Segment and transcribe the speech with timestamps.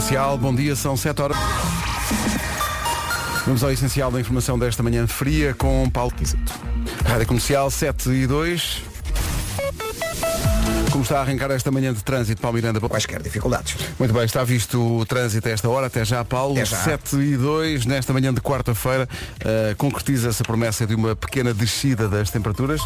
[0.00, 1.36] Comercial, bom dia, são 7 horas.
[3.44, 6.54] Vamos ao essencial da informação desta manhã fria com Paulo Quisito.
[7.04, 8.82] Rádio Comercial 7 e 2.
[10.90, 12.80] Como está a arrancar esta manhã de trânsito, Paulo Miranda?
[12.80, 13.76] Quaisquer dificuldades.
[13.98, 16.54] Muito bem, está visto o trânsito a esta hora, até já, Paulo.
[16.54, 16.78] Até já.
[16.78, 22.08] 7 e 2, nesta manhã de quarta-feira, uh, concretiza-se a promessa de uma pequena descida
[22.08, 22.80] das temperaturas.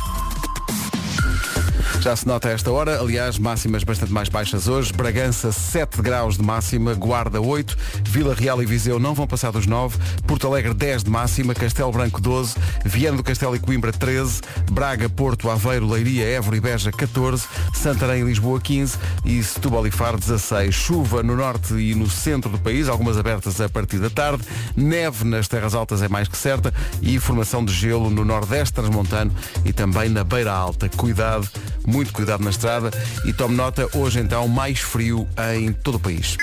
[2.05, 4.93] Já se nota a esta hora, aliás, máximas bastante mais baixas hoje.
[4.93, 9.67] Bragança 7 graus de máxima, Guarda 8, Vila Real e Viseu não vão passar dos
[9.67, 14.43] 9, Porto Alegre 10 de máxima, Castelo Branco 12, Viana do Castelo e Coimbra 13,
[14.71, 19.91] Braga, Porto, Aveiro, Leiria, Évora e Beja 14, Santarém e Lisboa 15 e Setúbal e
[19.91, 20.75] Faro 16.
[20.75, 24.45] Chuva no norte e no centro do país, algumas abertas a partir da tarde,
[24.77, 26.71] neve nas terras altas é mais que certa.
[27.01, 29.33] E formação de gelo no nordeste transmontano
[29.65, 30.87] e também na beira alta.
[30.91, 31.49] Cuidado,
[31.95, 32.91] muito cuidado na estrada
[33.25, 36.37] e tome nota, hoje então mais frio em todo o país.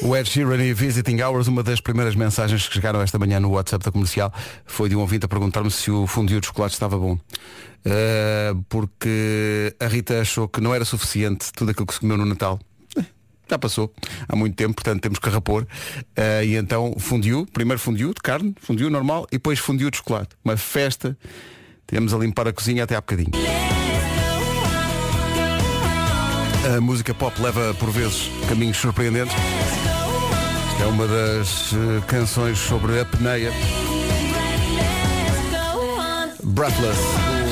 [0.00, 3.50] O Ed Sheeran e Visiting Hours, uma das primeiras mensagens que chegaram esta manhã no
[3.50, 4.32] WhatsApp da comercial
[4.64, 7.12] foi de um ouvinte a perguntar-me se o fundiu de chocolate estava bom.
[7.12, 12.24] Uh, porque a Rita achou que não era suficiente tudo aquilo que se comeu no
[12.24, 12.58] Natal.
[12.96, 13.04] Eh,
[13.50, 13.92] Já passou
[14.26, 15.64] há muito tempo, portanto temos que repor.
[16.16, 20.30] Uh, e então fundiu, primeiro fundiu de carne, fundiu normal e depois fundiu de chocolate.
[20.42, 21.18] Uma festa.
[21.92, 23.32] Tivemos a limpar a cozinha até há bocadinho.
[26.74, 29.36] A música pop leva por vezes caminhos surpreendentes.
[30.80, 33.52] É uma das eh, canções sobre a peneia.
[36.42, 36.98] Breathless,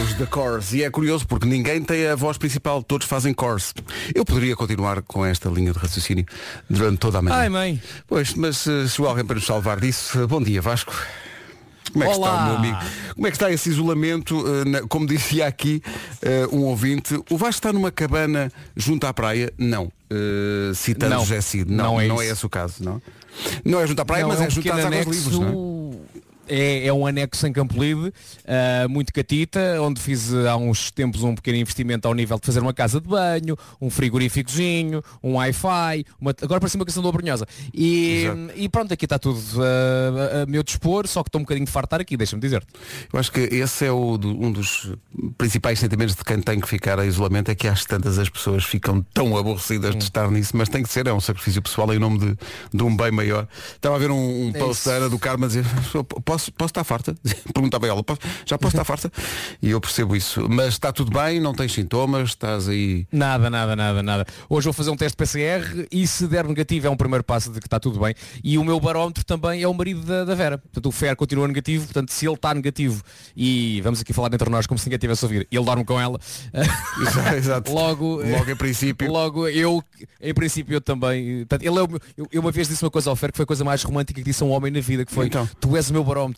[0.03, 0.73] os The Cores.
[0.73, 3.75] E é curioso porque ninguém tem a voz principal, todos fazem cores.
[4.15, 6.25] Eu poderia continuar com esta linha de raciocínio
[6.67, 7.37] durante toda a manhã.
[7.37, 7.83] Ai, mãe.
[8.07, 10.95] Pois, mas eh, se alguém para nos salvar disso, bom dia Vasco.
[11.93, 12.43] Como é que está Olá.
[12.43, 12.79] o meu amigo?
[13.15, 14.45] Como é que está esse isolamento?
[14.47, 15.83] eh, na- como dizia aqui
[16.23, 19.53] eh, um ouvinte, o Vasco está numa cabana junto à praia?
[19.59, 19.91] Não.
[20.11, 21.21] Eh, citando Não.
[21.21, 21.71] José Cid.
[21.71, 22.35] Não Não, é não é isso.
[22.35, 23.01] esse o caso, não?
[23.65, 25.91] Não é junto à praia, Não, mas é, um junto às águas livres, não é?
[26.51, 28.13] É, é um anexo em Campo Libre,
[28.47, 32.61] ah, muito catita, onde fiz há uns tempos um pequeno investimento ao nível de fazer
[32.61, 37.47] uma casa de banho, um frigoríficozinho, um Wi-Fi, uma- agora parece uma questão do Abrunhosa.
[37.73, 38.41] E, Exato.
[38.57, 41.73] e pronto, aqui está tudo ah, a, meu dispor, só que estou um bocadinho de
[41.73, 42.65] fartar aqui, deixa-me dizer.
[43.13, 44.93] Eu acho que esse é o um dos
[45.39, 48.65] principais sentimentos de quem tem que ficar a isolamento é que às tantas as pessoas
[48.65, 49.99] ficam tão aborrecidas Hum.
[49.99, 52.37] de estar nisso, mas tem que ser, é um sacrifício pessoal em nome de,
[52.73, 53.47] de um bem maior.
[53.75, 55.65] Estava a ver um, um É post da Ana do Carmo a dizer,
[56.25, 57.15] posso, posso estar farta?
[57.53, 59.11] Perguntava ela, "Posso- já posso estar farta?
[59.63, 60.47] E eu percebo isso.
[60.49, 63.07] Mas está tudo bem, não tens sintomas, estás aí.
[63.13, 64.27] Nada, nada, nada, nada.
[64.49, 67.61] Hoje vou fazer um teste PCR e se der negativo é um primeiro passo de
[67.61, 68.15] que está tudo bem.
[68.43, 70.59] E o meu barómetro também é o marido da, da Vera.
[70.59, 71.85] Portanto, o Fer continua negativo.
[71.85, 73.03] Portanto, se ele está negativo
[73.37, 76.01] e vamos aqui falar entre nós como se ninguém tivesse a ouvir, ele dorme com
[76.01, 76.19] ela.
[77.01, 77.73] Exato, exato.
[77.73, 79.11] logo, Logo em princípio.
[79.11, 79.83] Logo, eu,
[80.21, 81.39] em princípio, eu também.
[81.41, 83.43] Portanto, ele é o eu, eu uma vez disse uma coisa ao Fer que foi
[83.45, 85.49] a coisa mais romântica que disse a um homem na vida, que foi Então.
[85.61, 86.30] tu és o meu barómetro.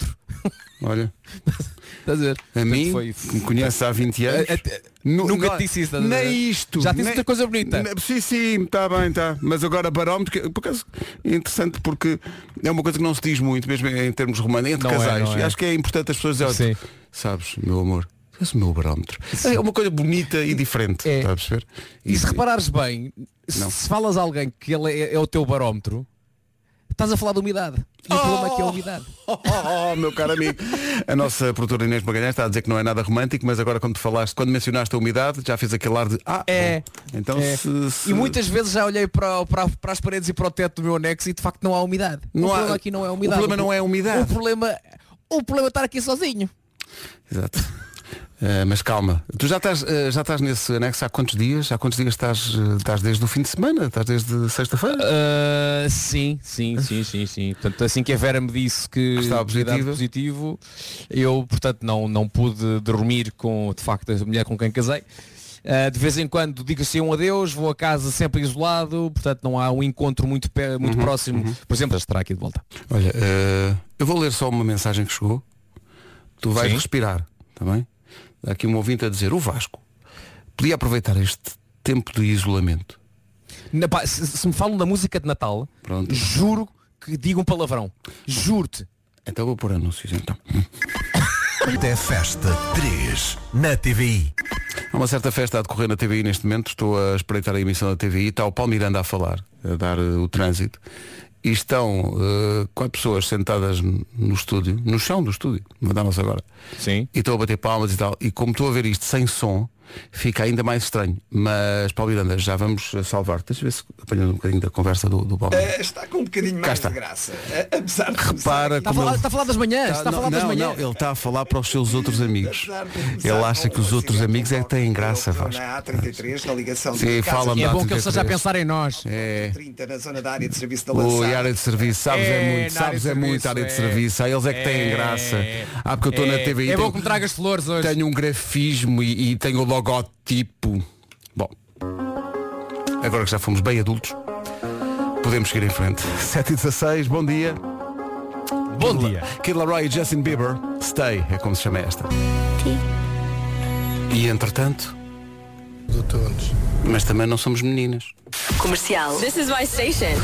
[0.83, 1.13] Olha,
[2.01, 2.31] Estás a ver?
[2.33, 4.51] a Portanto, mim, foi- que me conheces há 20 anos.
[4.51, 6.01] A- a- nu- nunca te disse isso?
[6.01, 6.81] Nem isto.
[6.81, 7.83] Já disse outra coisa bonita.
[8.01, 9.37] Sim, sim, está bem, está.
[9.41, 10.85] Mas agora barómetro, por acaso,
[11.23, 12.19] é interessante porque
[12.65, 15.07] é uma coisa que não se diz muito, mesmo em termos românticos, entre Não é,
[15.07, 15.29] casais.
[15.37, 15.45] E é.
[15.45, 16.77] acho que é importante as pessoas dizerem,
[17.13, 18.09] sabes, meu amor,
[18.53, 19.21] o meu barómetro.
[19.45, 21.09] É uma coisa bonita e diferente.
[21.09, 21.19] É.
[21.21, 21.65] Está a perceber?
[22.05, 23.13] E se reparares bem,
[23.47, 23.71] se, Não.
[23.71, 26.05] se falas a alguém que ele é, é o teu barómetro,
[26.91, 27.77] estás a falar de umidade.
[28.11, 29.07] E o problema é que é a umidade.
[29.27, 30.59] Oh, oh, oh, meu caro amigo.
[31.07, 33.79] A nossa produtora Inês Magalhães está a dizer que não é nada romântico, mas agora
[33.79, 36.81] quando falaste, quando mencionaste a umidade, já fez aquele ar de ah, É.
[36.81, 37.19] bom.
[37.19, 37.57] Então É.
[37.57, 40.51] se, se- E muitas vezes já olhei para, para, para as paredes e para o
[40.51, 42.23] teto do meu anexo e de facto não há umidade.
[42.35, 43.39] Não o há- problema aqui não é a o umidade.
[43.41, 44.23] problema não é umidade.
[44.23, 44.77] O problema,
[45.31, 46.51] o problema é estar aqui sozinho.
[47.31, 47.65] Exato.
[48.45, 51.71] Eh, mas calma, tu já estás, eh, já estás nesse anexo há quantos dias?
[51.71, 53.85] Há quantos dias estás, eh, estás desde o fim de semana?
[53.87, 54.99] Estás desde sexta-feira?
[55.01, 57.53] Ah, sim, sim, sim, sim, sim.
[57.55, 59.91] Portanto, assim que a Vera me disse que estava positiva.
[59.91, 60.59] positivo,
[61.09, 65.05] eu, portanto, não, não pude dormir com, de facto, a mulher com quem casei.
[65.65, 69.39] Ah, de vez em quando digo assim um adeus, vou a casa sempre isolado, portanto
[69.45, 71.57] não há um encontro muito, pe- muito Uhum, próximo.
[71.69, 72.61] Por exemplo, estará aqui de volta.
[72.91, 75.41] Olha, eh, eu vou ler só uma mensagem que chegou.
[76.41, 76.75] Tu vais Sim.
[76.77, 77.87] respirar, está bem?
[78.47, 79.81] Aqui um ouvinte a dizer, o Vasco
[80.57, 81.39] podia aproveitar este
[81.83, 82.99] tempo de isolamento.
[83.73, 86.13] Na- pá, se, se me falam da música de Natal, Pronto.
[86.15, 86.69] juro
[87.01, 87.91] que digo um palavrão.
[88.27, 88.87] Juro-te.
[89.27, 90.37] Então vou pôr anúncios então.
[91.75, 94.35] Até festa 3 na TVI.
[94.93, 97.89] Há uma certa festa a decorrer na TVI neste momento, estou a espreitar a emissão
[97.91, 100.81] da TVI, está o Paulo Miranda a falar, a dar eh, o trânsito,
[101.45, 106.43] e estão eh, quatro pessoas sentadas no estúdio, no chão do estúdio, mandamos agora,
[106.79, 107.09] Sim.
[107.15, 109.69] e estou a bater palmas e tal, e como estou a ver isto sem som,
[110.11, 111.17] fica ainda mais estranho.
[111.31, 113.43] Mas, Paulo Miranda, já vamos salvar.
[113.43, 115.55] Deixa eu ver se apanhando um bocadinho da conversa do, do Paulo.
[115.55, 116.89] Eh, está com um bocadinho mais está.
[116.89, 117.33] de graça.
[117.51, 120.09] Eh, apesar de Repara Está a, falar, ele- está a falar das manhãs, Tá, está
[120.09, 120.77] a não, falar das não, manhãs.
[120.77, 122.69] não, ele está a falar para os seus outros amigos.
[123.23, 125.61] Ele acha que os outros amigos é que têm graça, Vasco.
[125.61, 128.29] Na A33, na ligação Sim, de fala-me É bom que ele esteja a 33.
[128.43, 129.03] pensar em nós.
[129.07, 129.51] É.
[129.53, 131.39] 30 na zona da área de serviço da Ui, Lançada.
[131.39, 133.75] área de serviço, sabes é, É, muito, sabes de é muito serviço, área de é.
[133.77, 134.23] serviço.
[134.23, 134.91] Aí eles é que têm É.
[134.91, 135.37] graça.
[135.85, 136.71] Ah, porque eu estou na É, TVI.
[136.73, 137.87] é bom que me tragas flores hoje.
[137.89, 140.81] Tenho um grafismo e, e tenho o logotipo.
[141.35, 141.49] Bom,
[143.03, 144.15] agora que já fomos bem adultos,
[145.23, 146.03] podemos seguir em frente.
[146.19, 147.55] 7 e 16, bom dia.
[148.79, 149.23] Bom dia.
[149.43, 152.05] Kid Laroi e Justin Bieber, Stay, é como se chama esta.
[154.13, 154.97] E entretanto,
[156.85, 158.05] mas também não somos meninas.
[158.59, 159.17] Comercial.
[159.17, 160.17] This is my station.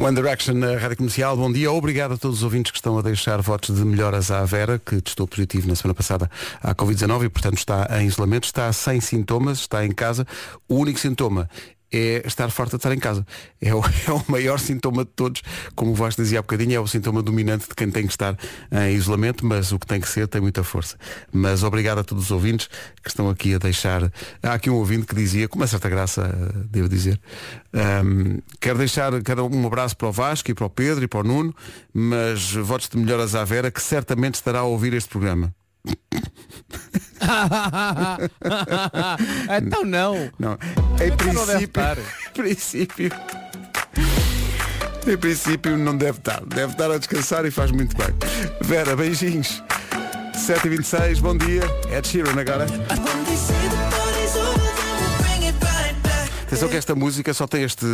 [0.00, 1.70] One Direction na Rádio Comercial, bom dia.
[1.70, 4.98] Obrigado a todos os ouvintes que estão a deixar votos de melhoras à Vera, que
[4.98, 6.30] testou positivo na semana passada
[6.62, 10.26] à Covid-19 e, portanto, está em isolamento, está sem sintomas, está em casa.
[10.66, 11.50] O único sintoma
[11.92, 13.26] é estar farta de estar em casa.
[13.60, 15.42] É o, é o maior sintoma de todos.
[15.74, 18.36] Como o Vasco dizia há bocadinho, é o sintoma dominante de quem tem que estar
[18.72, 20.96] em isolamento, mas o que tem que ser tem muita força.
[21.32, 22.68] Mas obrigado a todos os ouvintes
[23.02, 24.10] que estão aqui a deixar.
[24.42, 26.22] Há aqui um ouvinte que dizia, com uma certa graça,
[26.70, 27.20] devo dizer,
[27.72, 31.20] ahm, quero deixar quero um abraço para o Vasco e para o Pedro e para
[31.20, 31.54] o Nuno,
[31.92, 35.54] mas votos de melhoras à Vera, que certamente estará a ouvir este programa.
[39.62, 40.30] então não.
[40.38, 40.58] Não.
[41.00, 41.92] Em não deve princípio,
[42.28, 43.10] em princípio.
[45.06, 46.44] Em princípio não deve estar.
[46.44, 48.08] Deve estar a descansar e faz muito bem.
[48.60, 49.62] Vera, beijinhos.
[50.34, 51.62] 7h26, bom dia.
[51.90, 52.66] Ed Sheeran agora.
[56.42, 57.86] Atenção que esta música só tem este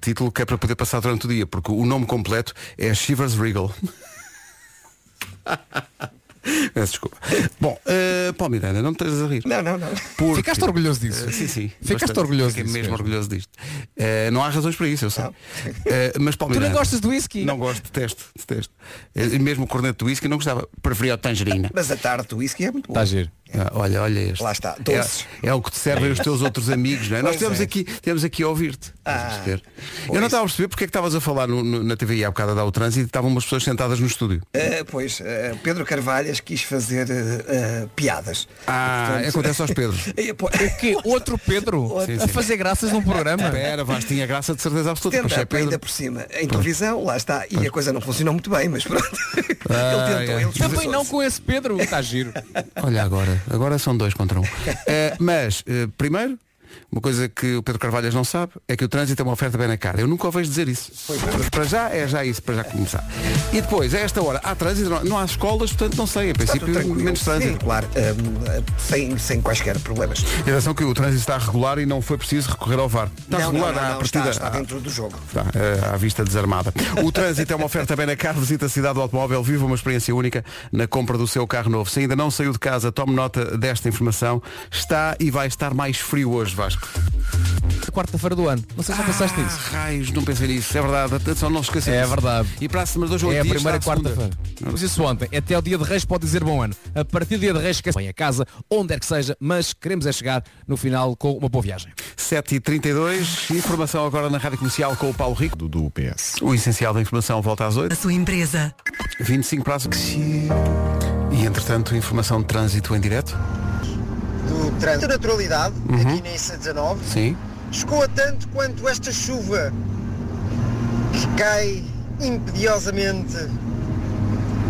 [0.00, 3.34] título que é para poder passar durante o dia, porque o nome completo é Shivers
[3.34, 3.72] Regal.
[6.74, 7.16] Peço desculpa.
[7.60, 9.42] Bom, uh, Paulo Miranda, não me estejas a rir.
[9.46, 9.88] Não, não, não.
[10.16, 11.28] Porque- Ficaste orgulhoso disso?
[11.28, 11.68] Eh, sim, sim.
[11.80, 12.18] Ficaste Bastante.
[12.20, 12.96] orgulhoso Fiquei disso mesmo mesmo.
[13.04, 13.50] orgulhoso disto.
[13.96, 15.24] Eh, não há razões para isso, eu sei.
[15.86, 17.44] Eh, mas Paulo Tu nem Miranda, gostas do whisky?
[17.44, 18.72] Não gosto, detesto, detesto.
[19.14, 20.66] E mesmo o corneto do whisky não gostava.
[20.82, 21.70] Preferia o tangerina.
[21.74, 22.92] Mas a tarde do whisky é muito bom.
[22.94, 23.30] Está a giro.
[23.52, 24.42] Ah, olha, olha este.
[24.44, 24.76] Lá está.
[25.42, 27.22] É, é o que te servem os teus outros amigos, não é?
[27.22, 27.64] Nós temos é.
[27.64, 28.92] aqui, temos aqui a ouvir-te.
[28.98, 29.60] Estás Ah?
[30.06, 32.24] Eu não estava a perceber porque é que estavas a falar no- no- na TVI
[32.24, 34.40] há bocado a dar o trânsito e estavam umas pessoas sentadas no estúdio.
[34.88, 35.20] Pois,
[35.64, 35.84] Pedro
[36.30, 38.46] Carvalhas quis fazer eh, piadas.
[38.66, 40.00] Ah, Portanto- acontece aos Pedros.
[40.80, 43.44] Que outro Pedro Sim, a fazer graças num programa.
[43.44, 45.20] Espera, vais, tinha graça de certeza absoluta.
[45.20, 45.80] Pois é, Stand-up ainda Pedro.
[45.80, 46.26] por cima.
[46.32, 47.44] Em televisão, lá está.
[47.50, 49.10] E a coisa não funcionou muito bem, mas pronto.
[49.72, 50.42] Ah, ele tentou, é.
[50.42, 51.80] ele Também não com esse Pedro.
[51.80, 52.32] Está giro.
[52.82, 54.44] Olha agora, agora são dois contra um.
[54.86, 55.62] Eh, mas,
[55.96, 56.36] primeiro,
[56.92, 59.56] uma coisa que o Pedro Carvalhas não sabe é que o trânsito é uma oferta
[59.56, 60.00] bem na cara.
[60.00, 60.90] Eu nunca o vejo dizer isso.
[61.38, 63.06] Mas para já é já isso, para já começar.
[63.52, 66.28] E depois, a esta hora, há trânsito, não, há escolas, portanto não sei.
[66.28, 67.52] Em Está princípio, menos trânsito.
[67.52, 67.86] Sim, claro.
[67.94, 68.14] eh,
[68.78, 70.24] sem, sem quaisquer problemas.
[70.40, 73.08] Atenção que o trânsito está regular e não foi preciso recorrer ao VAR.
[73.18, 74.30] Está não, regular não, não, à não, partida.
[74.30, 75.14] está, está dentro do jogo.
[75.28, 76.72] Está, eh, à vista desarmada.
[77.04, 79.74] O trânsito é uma oferta bem na cara, visita a cidade do automóvel, viva uma
[79.74, 81.88] experiência única na compra do seu carro novo.
[81.88, 84.42] Se ainda não saiu de casa, tome nota desta informação.
[84.70, 86.79] Está e vai estar mais frio hoje, Vasco.
[87.92, 88.62] Quarta-feira do ano.
[88.76, 89.58] Não sei se já pensaste nisso.
[89.66, 90.78] Ah, raios, não pensei nisso.
[90.78, 92.48] É verdade, atenção, não esqueça É verdade.
[92.60, 94.30] E para a semana de hoje, É a dias, primeira quarta-feira.
[94.60, 96.74] Mas isso ontem, até ao dia de Reis pode dizer bom ano.
[96.94, 99.72] A partir do dia de Reis esquece bem a casa, onde é que seja, mas
[99.72, 101.92] queremos é chegar no final com uma boa viagem.
[102.16, 105.56] 7h32, informação agora na Rádio Comercial com o Paulo Rico.
[105.56, 106.36] Do, do PS.
[106.40, 108.72] O essencial da informação volta às 8 A sua empresa.
[109.20, 109.84] 25 para as...
[109.84, 113.36] E entretanto, informação de trânsito em direto.
[114.50, 115.04] Do trânsito.
[115.06, 116.00] A naturalidade, Uhum.
[116.00, 117.36] aqui na IC19, Sim.
[117.70, 119.72] escoa tanto quanto esta chuva
[121.12, 121.84] que cai
[122.20, 123.36] impediosamente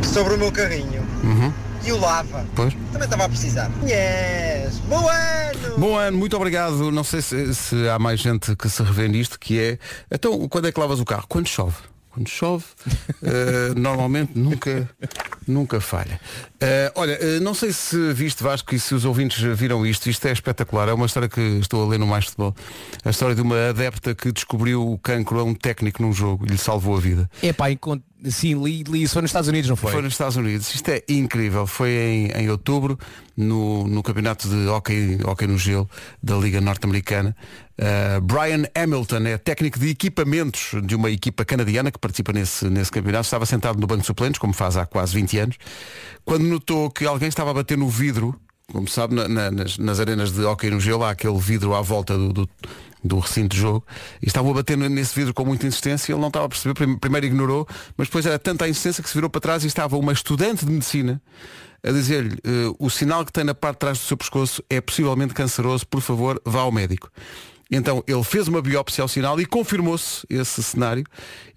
[0.03, 1.53] sobre o meu carrinho Uhum.
[1.85, 2.45] e o lava.
[2.55, 2.75] Pois.
[2.93, 3.71] Também estava a precisar.
[3.83, 4.79] Yes!
[4.89, 5.79] Bom ano!
[5.79, 6.91] Bom ano, muito obrigado.
[6.91, 9.79] Não sei se, se há mais gente que se revê nisto, que é.
[10.11, 11.25] Então, quando é que lavas o carro?
[11.29, 11.77] Quando chove.
[12.11, 12.65] Quando chove,
[13.23, 14.89] eh, normalmente nunca,
[15.47, 16.21] nunca falha.
[16.63, 20.29] Eh, olha, eh, não sei se viste Vasco e se os ouvintes viram isto, isto
[20.29, 22.55] é espetacular, é uma história que estou a ler no Mais Futebol.
[23.03, 26.51] A história de uma adepta que descobriu o cancro a um técnico num jogo e
[26.51, 27.31] lhe salvou a vida.
[27.43, 27.69] É pá,
[28.25, 29.93] sim, li, li isso foi nos Estados Unidos, não foi?
[29.93, 30.75] Foi nos Estados Unidos.
[30.75, 31.67] Isto é incrível.
[31.67, 32.99] Foi em, em outubro,
[33.37, 35.89] no, no campeonato de hockey, hockey no gelo
[36.23, 37.35] da Liga Norte-Americana.
[37.81, 42.91] Uh, Brian Hamilton é técnico de equipamentos de uma equipa canadiana que participa nesse, nesse
[42.91, 43.25] campeonato.
[43.25, 45.57] Estava sentado no banco de suplentes, como faz há quase 20 anos,
[46.25, 48.39] quando notou que alguém estava a bater no vidro.
[48.73, 51.81] Como sabe, na- na- nas, nas arenas de hockey no gelo há aquele vidro à
[51.83, 52.49] volta do, do,
[53.03, 53.85] do recinto de jogo
[54.23, 56.97] e estavam a bater nesse vidro com muita insistência, ele não estava a perceber, Prim-
[56.97, 57.67] primeiro ignorou,
[57.97, 60.65] mas depois era tanta a insistência que se virou para trás e estava uma estudante
[60.65, 61.21] de medicina
[61.83, 64.81] a dizer-lhe eh, o sinal que tem na parte de trás do seu pescoço é
[64.81, 67.11] possivelmente canceroso, por favor, vá ao médico.
[67.71, 71.05] Então ele fez uma biópsia ao sinal e confirmou-se esse cenário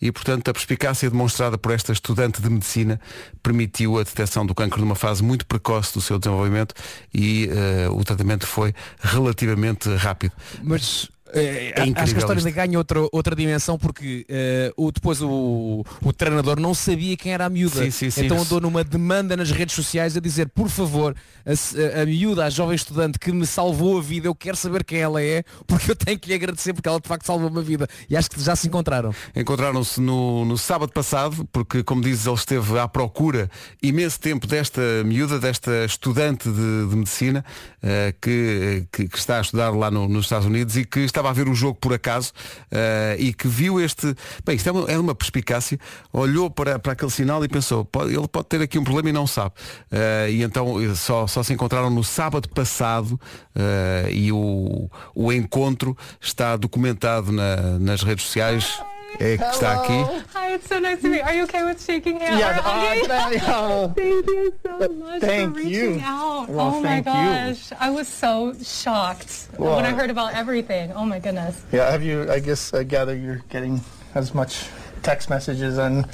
[0.01, 2.99] e, portanto, a perspicácia demonstrada por esta estudante de medicina
[3.41, 6.75] permitiu a detecção do cancro numa fase muito precoce do seu desenvolvimento
[7.13, 10.33] e eh, o tratamento foi relativamente rápido.
[10.61, 12.51] Mas eh, É acho que a história isto.
[12.51, 17.45] ganha outra, outra dimensão porque eh, o, depois o, o treinador não sabia quem era
[17.45, 17.83] a miúda.
[17.83, 18.25] Sim, sim, sim.
[18.25, 22.49] Então andou numa demanda nas redes sociais a dizer, por favor, a, a, miúda, a
[22.49, 25.95] jovem estudante que me salvou a vida, eu quero saber quem ela é, porque eu
[25.95, 27.87] tenho que lhe agradecer porque ela de facto salvou uma vida.
[28.09, 29.13] E acho que já se encontraram.
[29.35, 33.49] Encontraram-se no, no sábado passado, porque, como dizes, ele esteve à procura
[33.81, 37.43] imenso tempo desta miúda, desta estudante de, de medicina,
[37.81, 41.22] eh, que, que, que está a estudar lá no- nos Estados Unidos e que estava
[41.29, 42.31] a ver o jogo por acaso
[42.71, 44.15] eh, e que viu este.
[44.45, 45.79] Bem, isto é uma, é uma perspicácia,
[46.11, 49.13] olhou para, para aquele sinal e pensou, "Pode- ele pode ter aqui um problema e
[49.13, 49.53] não sabe.
[49.91, 53.19] Eh, e então eh, só, só se encontraram no sábado passado
[53.55, 58.79] eh, e o, o encontro está documentado na- nas redes sociais.
[59.19, 59.93] É que está aqui.
[60.33, 61.23] Hi, it's so nice to meet you.
[61.23, 62.39] Are you okay with shaking hands?
[62.39, 66.01] Yes, Or uh, Thank you so much Thank for reaching you.
[66.03, 66.49] out.
[66.49, 67.11] Well, oh my thank you.
[67.13, 67.71] gosh.
[67.79, 70.91] I was so shocked Well, when I heard about everything.
[70.93, 71.61] Oh my goodness.
[71.71, 72.29] yeah, have you?
[72.31, 73.81] I guess I gather you're getting
[74.15, 74.65] as much
[75.03, 76.05] text messages and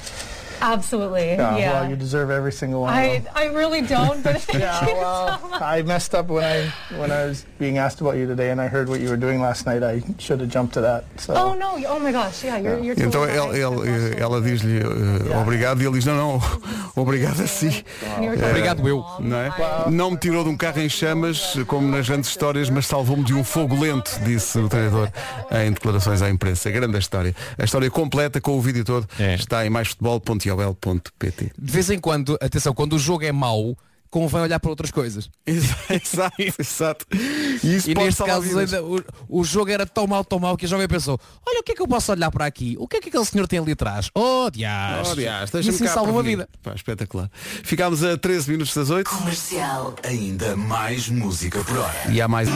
[0.60, 1.28] Absolutely.
[1.28, 1.72] yeah, Yeah.
[1.80, 2.92] well, you deserve every single one.
[2.92, 3.32] I, of them.
[3.36, 5.62] I really don't, but thank Yeah, you well, so much.
[5.62, 8.68] I messed up when I when I was being asked about you today, and I
[8.68, 9.82] heard what you were doing last night.
[9.82, 11.04] I should have jumped to that.
[11.18, 11.76] So Oh no!
[11.88, 12.44] Oh my gosh!
[12.44, 12.94] Yeah, you're you're.
[12.98, 13.88] Então totally ele, right.
[13.88, 16.42] ele, eh, ela diz-lhe eh, obrigado e ele diz não, não,
[17.02, 17.84] obrigado a si.
[18.18, 19.04] Were totally Obrigado, eu.
[19.20, 19.48] Não, é?
[19.48, 23.24] I- não me tirou de um carro em chamas, como nas grandes histórias, mas salvou-me
[23.24, 25.08] de um fogo lento, disse o treinador
[25.50, 26.70] em declarações à imprensa.
[26.70, 27.34] Grande a história.
[27.58, 29.34] A história completa com o vídeo todo É.
[29.34, 29.70] está em
[31.58, 33.76] De vez em quando, atenção, quando o jogo é mau,
[34.10, 35.30] convém olhar para outras coisas.
[35.46, 37.06] Exato, exato.
[37.62, 40.56] E isso E pode neste caso ainda, o, o jogo era tão mau, tão mau
[40.56, 42.76] que a jovem pensou, olha o que é que eu posso olhar para aqui?
[42.78, 44.10] O que é que aquele senhor tem ali atrás?
[44.14, 45.08] Oh, dias!
[45.08, 46.48] Oh, aliás, E deixa-me assim cá salva uma vida.
[46.62, 47.30] Pá, espetacular.
[47.62, 49.94] Ficámos a 13 minutos das 8 Comercial.
[50.02, 51.94] Ainda mais música por hora.
[52.10, 52.48] e há mais.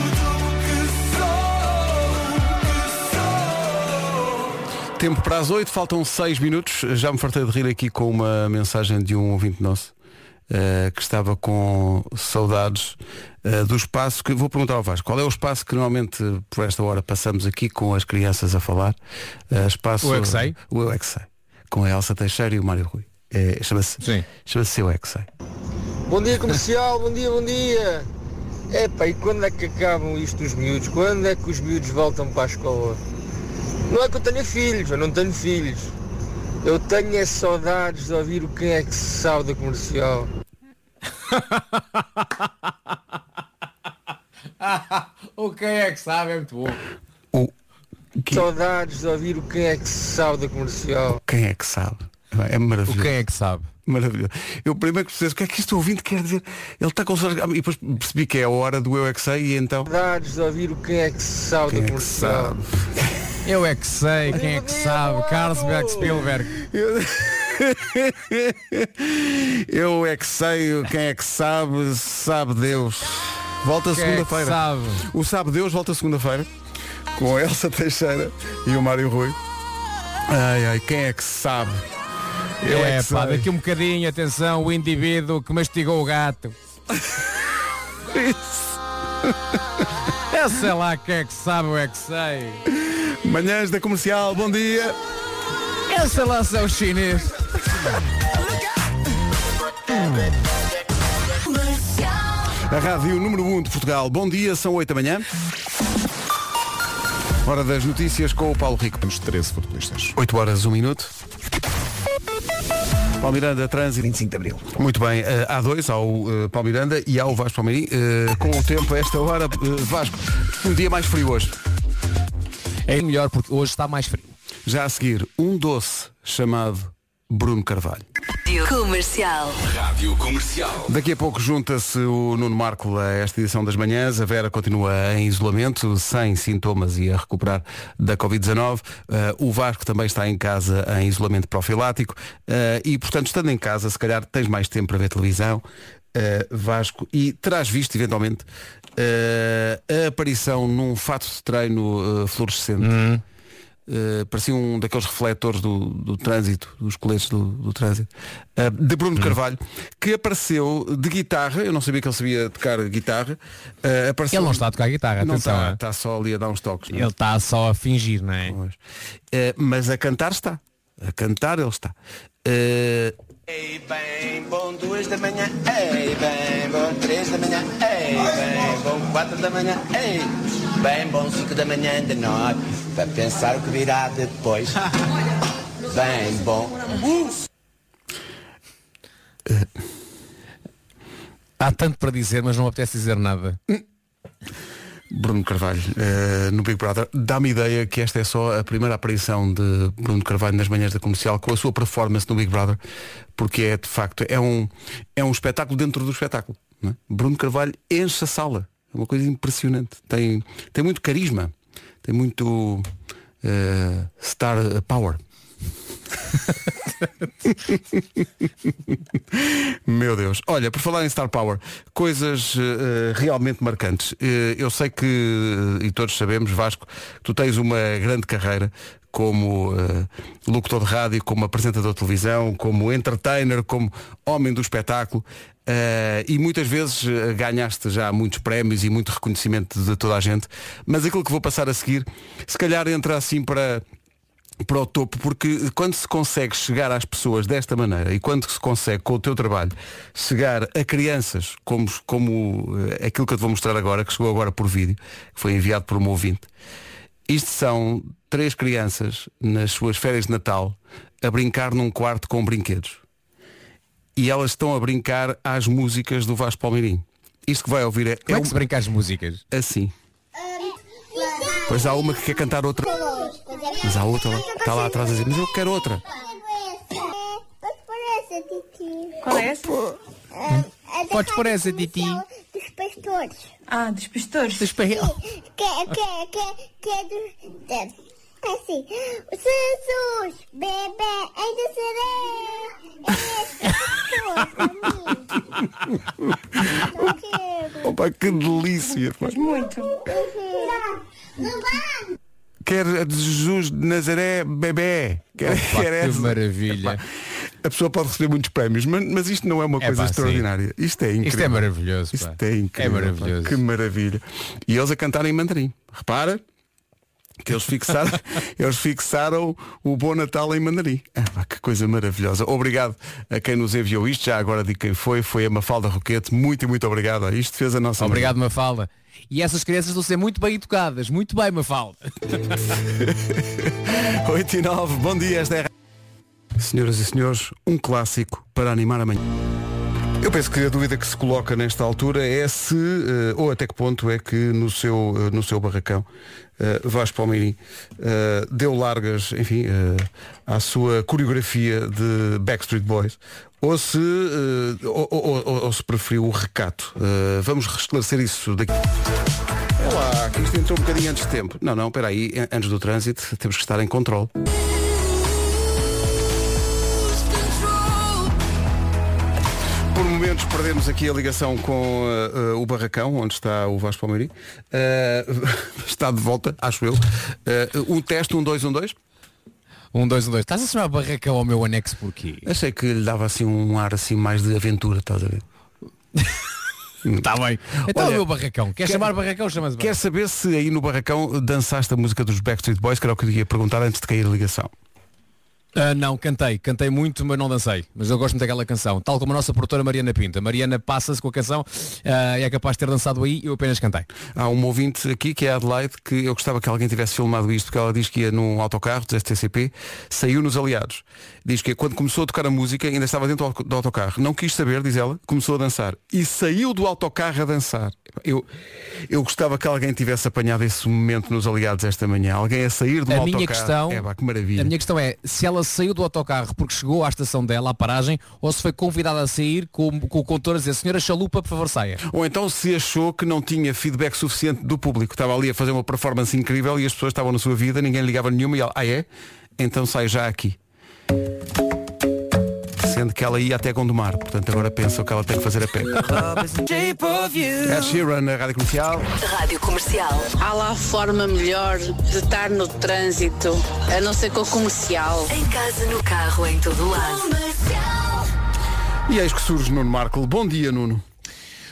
[4.99, 6.85] Tempo para as 8, faltam 6 minutos.
[6.97, 9.93] Já me fartei de rir aqui com uma mensagem de um ouvinte nosso
[10.49, 12.95] eh, que estava com saudades
[13.43, 16.63] eh, do espaço que vou perguntar ao Vasco, qual é o espaço que normalmente por
[16.65, 18.95] esta hora passamos aqui com as crianças a falar?
[19.51, 20.23] Eh, espaço, O Eu?
[20.69, 20.99] O Eu é.
[21.69, 23.03] Com a Elsa Teixeira e o Mário Rui.
[23.33, 24.23] É, chama-se Sim.
[24.45, 24.97] chama-se Eu é.
[26.09, 28.05] Bom dia comercial, bom dia, bom dia.
[28.71, 30.87] Epá, e quando é que acabam isto os miúdos?
[30.87, 32.95] Quando é que os miúdos voltam para a escola?
[33.91, 35.79] Não é que eu tenha filhos, eu não tenho filhos.
[36.65, 40.27] Eu tenho é saudades de ouvir o quem é que se sabe da comercial.
[45.35, 46.67] o quem é que sabe é muito bom.
[47.31, 47.49] O
[48.23, 51.21] que- Saudades de ouvir o quem é que se sabe da comercial.
[51.27, 51.97] quem é que sabe?
[52.49, 53.01] É O maravilhoso.
[53.01, 53.63] quem é que sabe?
[53.85, 54.29] Maravilhoso.
[54.63, 56.41] Eu primeiro que percebi, o que é que este ouvinte quer dizer?
[56.81, 59.21] Ele está com saudades- E depois percebi que é a hora do Eu é que
[59.21, 59.83] sei e então.
[59.85, 62.55] Saudades de ouvir o quem é que se sabe Quem da é que comercial.
[62.55, 63.24] sabe?
[63.47, 65.21] Eu é que sei, quem é que sabe?
[65.29, 66.45] Carlsberg Spielberg.
[69.67, 73.03] Eu é que sei, quem é que sabe, sabe Deus.
[73.63, 74.45] Volta é segunda-feira.
[74.45, 74.81] sabe?
[75.13, 76.45] o Sabe Deus volta segunda-feira
[77.17, 78.31] com a Elsa Teixeira
[78.65, 79.31] e o Mário Rui.
[80.27, 81.71] Ai ai, quem é que sabe?
[82.63, 86.51] Eu é, É, que pá, daqui um bocadinho, atenção, o indivíduo que mastigou o gato.
[90.33, 92.51] Eu sei lá quem é que sabe, eu é que sei.
[93.31, 94.93] Manhãs da comercial, bom dia.
[96.09, 97.31] Sei lá se é o chinês.
[102.71, 104.09] A Rádio número 1 de Portugal.
[104.09, 105.19] Bom dia, são 8 da manhã.
[107.47, 108.97] Hora das notícias com o Paulo Rico.
[108.97, 110.13] Temos 13 futebolistas.
[110.15, 111.09] 8 horas, 1 minuto.
[113.21, 114.03] Paulo Miranda, trânsito.
[114.03, 114.59] 25 de Abril.
[114.77, 117.87] Muito bem, eh, há dois, há o eh, Paulo Miranda e há o Vasco Palmeirim.
[117.91, 119.47] Eh, com o tempo a esta hora,
[119.81, 120.15] Vasco,
[120.65, 121.49] um dia mais frio hoje.
[122.87, 124.23] É melhor porque hoje está mais frio.
[124.65, 126.79] Já a seguir, um doce chamado
[127.29, 128.05] Bruno Carvalho.
[128.69, 129.51] Comercial.
[129.73, 130.85] Rádio Comercial.
[130.89, 134.21] Daqui a pouco junta-se o Nuno Marco a esta edição das manhãs.
[134.21, 137.63] A Vera continua em isolamento, sem sintomas e a recuperar
[137.99, 138.81] da Covid-19.
[139.09, 142.13] Eh, o Vasco também está em casa em isolamento profilático.
[142.47, 145.61] Eh, e, portanto, estando em casa, se calhar tens mais tempo para ver televisão.
[146.15, 148.45] Eh, Vasco, e terás visto, eventualmente,
[148.97, 152.85] eh, a aparição num fato de treino eh, fluorescente.
[153.87, 158.11] Uh, parecia um daqueles refletores do, do trânsito, dos coletes do, do trânsito,
[158.57, 159.59] uh, de Bruno Carvalho,
[160.01, 163.37] que apareceu de guitarra, eu não sabia que ele sabia tocar guitarra,
[163.83, 165.53] uh, apareceu, Ele não está a tocar guitarra, não atenção.
[165.53, 165.73] está, é.
[165.73, 166.89] está só ali a dar uns toques.
[166.89, 167.01] não é?
[167.03, 168.49] Ele está só a fingir, não é?
[168.49, 168.69] Uh,
[169.55, 170.59] mas a cantar está.
[170.99, 171.93] A cantar ele está.
[172.47, 173.11] Uh,
[173.47, 179.11] Ei, bem bom duas da manhã, ei, bem bom três da manhã, ei, bem bom
[179.11, 180.19] quatro da manhã, ei,
[180.81, 182.59] bem bom cinco da manhã de noite,
[182.95, 184.73] para pensar o que virá depois.
[185.95, 186.69] Bem bom.
[191.57, 193.59] Há tanto para dizer, mas não apetece dizer nada.
[195.11, 197.07] Bruno Carvalho uh, no Big Brother.
[197.13, 200.99] Dá-me ideia que esta é só a primeira aparição de Bruno Carvalho nas manhãs da
[200.99, 202.77] comercial com a sua performance no Big Brother,
[203.35, 204.67] porque é de facto é um,
[205.15, 206.57] é um espetáculo dentro do espetáculo.
[206.83, 206.93] é?
[207.09, 208.67] Bruno Carvalho enche a sala.
[208.93, 209.97] É uma coisa impressionante.
[210.07, 211.51] Tem, tem muito carisma,
[212.01, 212.81] tem muito
[213.43, 214.57] uh, star
[214.87, 215.17] power.
[219.85, 220.41] Meu Deus.
[220.47, 221.59] Olha, por falar em Star Power,
[221.93, 224.13] coisas eh, realmente marcantes.
[224.19, 225.05] Eh, eu sei que,
[225.81, 226.85] e todos sabemos, Vasco,
[227.23, 228.71] tu tens uma grande carreira
[229.11, 230.05] como eh,
[230.47, 233.91] locutor de rádio, como apresentador de televisão, como entertainer, como
[234.25, 235.23] homem do espetáculo.
[235.67, 237.03] eh, e muitas vezes
[237.35, 240.47] ganhaste já muitos prémios e muito reconhecimento de toda a gente.
[240.85, 242.05] Mas aquilo que vou passar a seguir,
[242.45, 243.81] se calhar entra assim para
[244.63, 248.59] para o topo, porque quando se consegue chegar às pessoas desta maneira e quando se
[248.59, 249.71] consegue com o teu trabalho
[250.13, 252.65] chegar a crianças, como, como
[252.99, 255.53] eh, aquilo que eu te vou mostrar agora, que chegou agora por vídeo, que foi
[255.53, 256.41] enviado por um ouvinte,
[257.27, 260.73] isto são três crianças nas suas férias de Natal
[261.21, 262.97] a brincar num quarto com brinquedos.
[264.15, 267.03] E elas estão a brincar às músicas do Vasco Palmeirim.
[267.45, 269.45] Isto que vai ouvir é, Como é é que se brinca as músicas?
[269.51, 269.91] assim.
[271.67, 272.85] Pois há uma que quer cantar outra.
[273.83, 274.39] Mas há outra lá.
[274.39, 276.01] Está lá atrás a dizer, mas eu quero outra.
[279.23, 279.67] Qual é essa?
[281.09, 282.01] Podes pôr essa, Titi.
[282.53, 283.37] Dos pastores.
[283.67, 284.57] Ah, dos pastores.
[284.59, 287.31] Dos pa- Que, que, que, que é dos...
[287.67, 288.05] de-
[288.45, 291.03] Assim, Jesus, bebê,
[291.35, 291.63] ainda.
[293.61, 293.71] É
[296.95, 297.89] Não quero.
[297.89, 299.11] Opa, que delícia.
[299.19, 299.27] pá.
[299.35, 299.79] Muito.
[299.81, 302.19] Não vai.
[302.65, 305.19] Quer a de Jesus de Nazaré bebê.
[305.37, 306.19] Quer, Opa, quer que essa.
[306.19, 306.93] maravilha.
[306.93, 307.03] Epá,
[307.63, 310.07] A pessoa pode receber muitos prémios, mas, mas isto não é uma É coisa pá,
[310.07, 310.11] sim.
[310.11, 310.73] extraordinária.
[310.77, 311.29] Isto é incrível.
[311.29, 312.11] Isto é maravilhoso.
[312.11, 312.17] pá.
[312.17, 312.97] Isto é incrível.
[312.97, 313.43] É maravilhoso.
[313.43, 314.21] pá, Que maravilha.
[314.67, 315.71] E eles a cantarem em mandarim.
[315.93, 316.39] Repara
[317.43, 318.11] que eles fixaram,
[318.57, 321.01] eles fixaram o Bom Natal em mandarim.
[321.13, 322.45] Ah, que coisa maravilhosa.
[322.49, 322.95] Obrigado
[323.29, 324.25] a quem nos enviou isto.
[324.25, 325.21] Já agora digo quem foi.
[325.21, 326.33] Foi a Mafalda Roquete.
[326.33, 327.29] Muito e muito obrigado.
[327.35, 328.89] Isto fez a nossa Obrigado, Mafalda.
[329.29, 331.09] E essas crianças a ser muito bem educadas.
[331.09, 331.97] Muito bem, Mafalda.
[334.29, 336.59] 8 e 9, bom dia, esta é a...
[336.59, 339.21] Senhoras e senhores, um clássico para animar amanhã.
[340.25, 343.67] Eu penso que a dúvida que se coloca nesta altura é se, eh, ou até
[343.67, 346.03] que ponto é que no seu, eh, no seu barracão,
[346.59, 347.55] uh, Vasco Palmeirim
[348.01, 349.97] eh, deu largas, enfim, eh,
[350.45, 353.17] à sua coreografia de Backstreet Boys,
[353.61, 356.93] ou se, eh, ou, ou- ou- se preferiu o recato.
[357.41, 358.71] Vamos esclarecer isso daqui.
[359.93, 361.57] Lá, que isto entrou um bocadinho antes de tempo.
[361.61, 364.29] Não, não, espera aí, an- antes do trânsito temos que estar em controle.
[370.55, 374.27] Perdemos aqui a ligação com uh, uh, o barracão, onde está o Vasco Palmeirim.
[374.27, 375.47] Uh,
[375.85, 376.93] está de volta, acho eu.
[377.89, 378.95] Um teste, um 2, um 2.
[379.93, 380.41] Um, dois, um, dois.
[380.41, 382.37] Estás a chamar barracão ao meu anexo porquê?
[382.45, 385.41] Achei que lhe dava assim um ar assim mais de aventura, estás a ver?
[387.05, 387.59] Está bem.
[387.89, 388.67] Então Olha, o meu barracão.
[388.71, 389.49] Quer quer- chamar barracão?
[389.49, 393.13] Chama-se Quer saber se aí no barracão dançaste a música dos Backstreet Boys, que era
[393.13, 394.69] o que eu ia perguntar antes de cair a ligação.
[395.77, 396.57] Ah, não, cantei.
[396.57, 397.83] Cantei muito, mas não dancei.
[397.93, 399.01] Mas eu gosto muito daquela canção.
[399.01, 400.39] Tal como a nossa produtora Mariana Pinta.
[400.39, 401.65] Mariana passa-se com a canção
[402.03, 404.05] e é capaz de ter dançado aí eu apenas cantei.
[404.33, 407.51] Há um ouvinte aqui que é a Adelaide que eu gostava que alguém tivesse filmado
[407.51, 409.71] isto porque ela diz que ia num autocarro dos STCP,
[410.09, 411.03] saiu nos aliados.
[411.47, 414.13] Diz que quando começou a tocar a música ainda estava dentro do autocarro.
[414.17, 415.95] Não quis saber, diz ela, começou a dançar.
[416.11, 417.91] E saiu do autocarro a dançar.
[418.23, 418.43] Eu,
[419.09, 422.33] eu gostava que alguém tivesse apanhado esse momento nos aliados esta manhã.
[422.33, 423.25] Alguém a sair do A autocarro.
[423.35, 424.61] minha questão, É, que maravilha.
[424.61, 427.73] a minha questão é se ela saiu do autocarro porque chegou à estação dela, à
[427.75, 431.43] paragem, ou se foi convidada a sair com, com o condutor a dizer, senhora chalupa,
[431.43, 431.97] por favor, saia.
[432.11, 435.13] Ou então se achou que não tinha feedback suficiente do público.
[435.13, 438.01] Estava ali a fazer uma performance incrível e as pessoas estavam na sua vida, ninguém
[438.01, 439.05] ligava nenhuma e ela, ah é?
[439.59, 440.55] Então sai já aqui.
[442.93, 445.63] Sendo que ela ia até Gondomar, portanto agora pensa o que ela tem que fazer
[445.63, 445.83] a pé.
[447.69, 449.01] É Sheeran na Rádio Comercial.
[449.37, 450.23] Rádio Comercial.
[450.39, 453.51] Há lá forma melhor de estar no trânsito,
[453.95, 455.27] a não ser com o comercial.
[455.29, 457.21] Em casa, no carro, em todo lado.
[459.09, 460.25] E eis que surge Nuno Marco.
[460.25, 461.03] Bom dia, Nuno.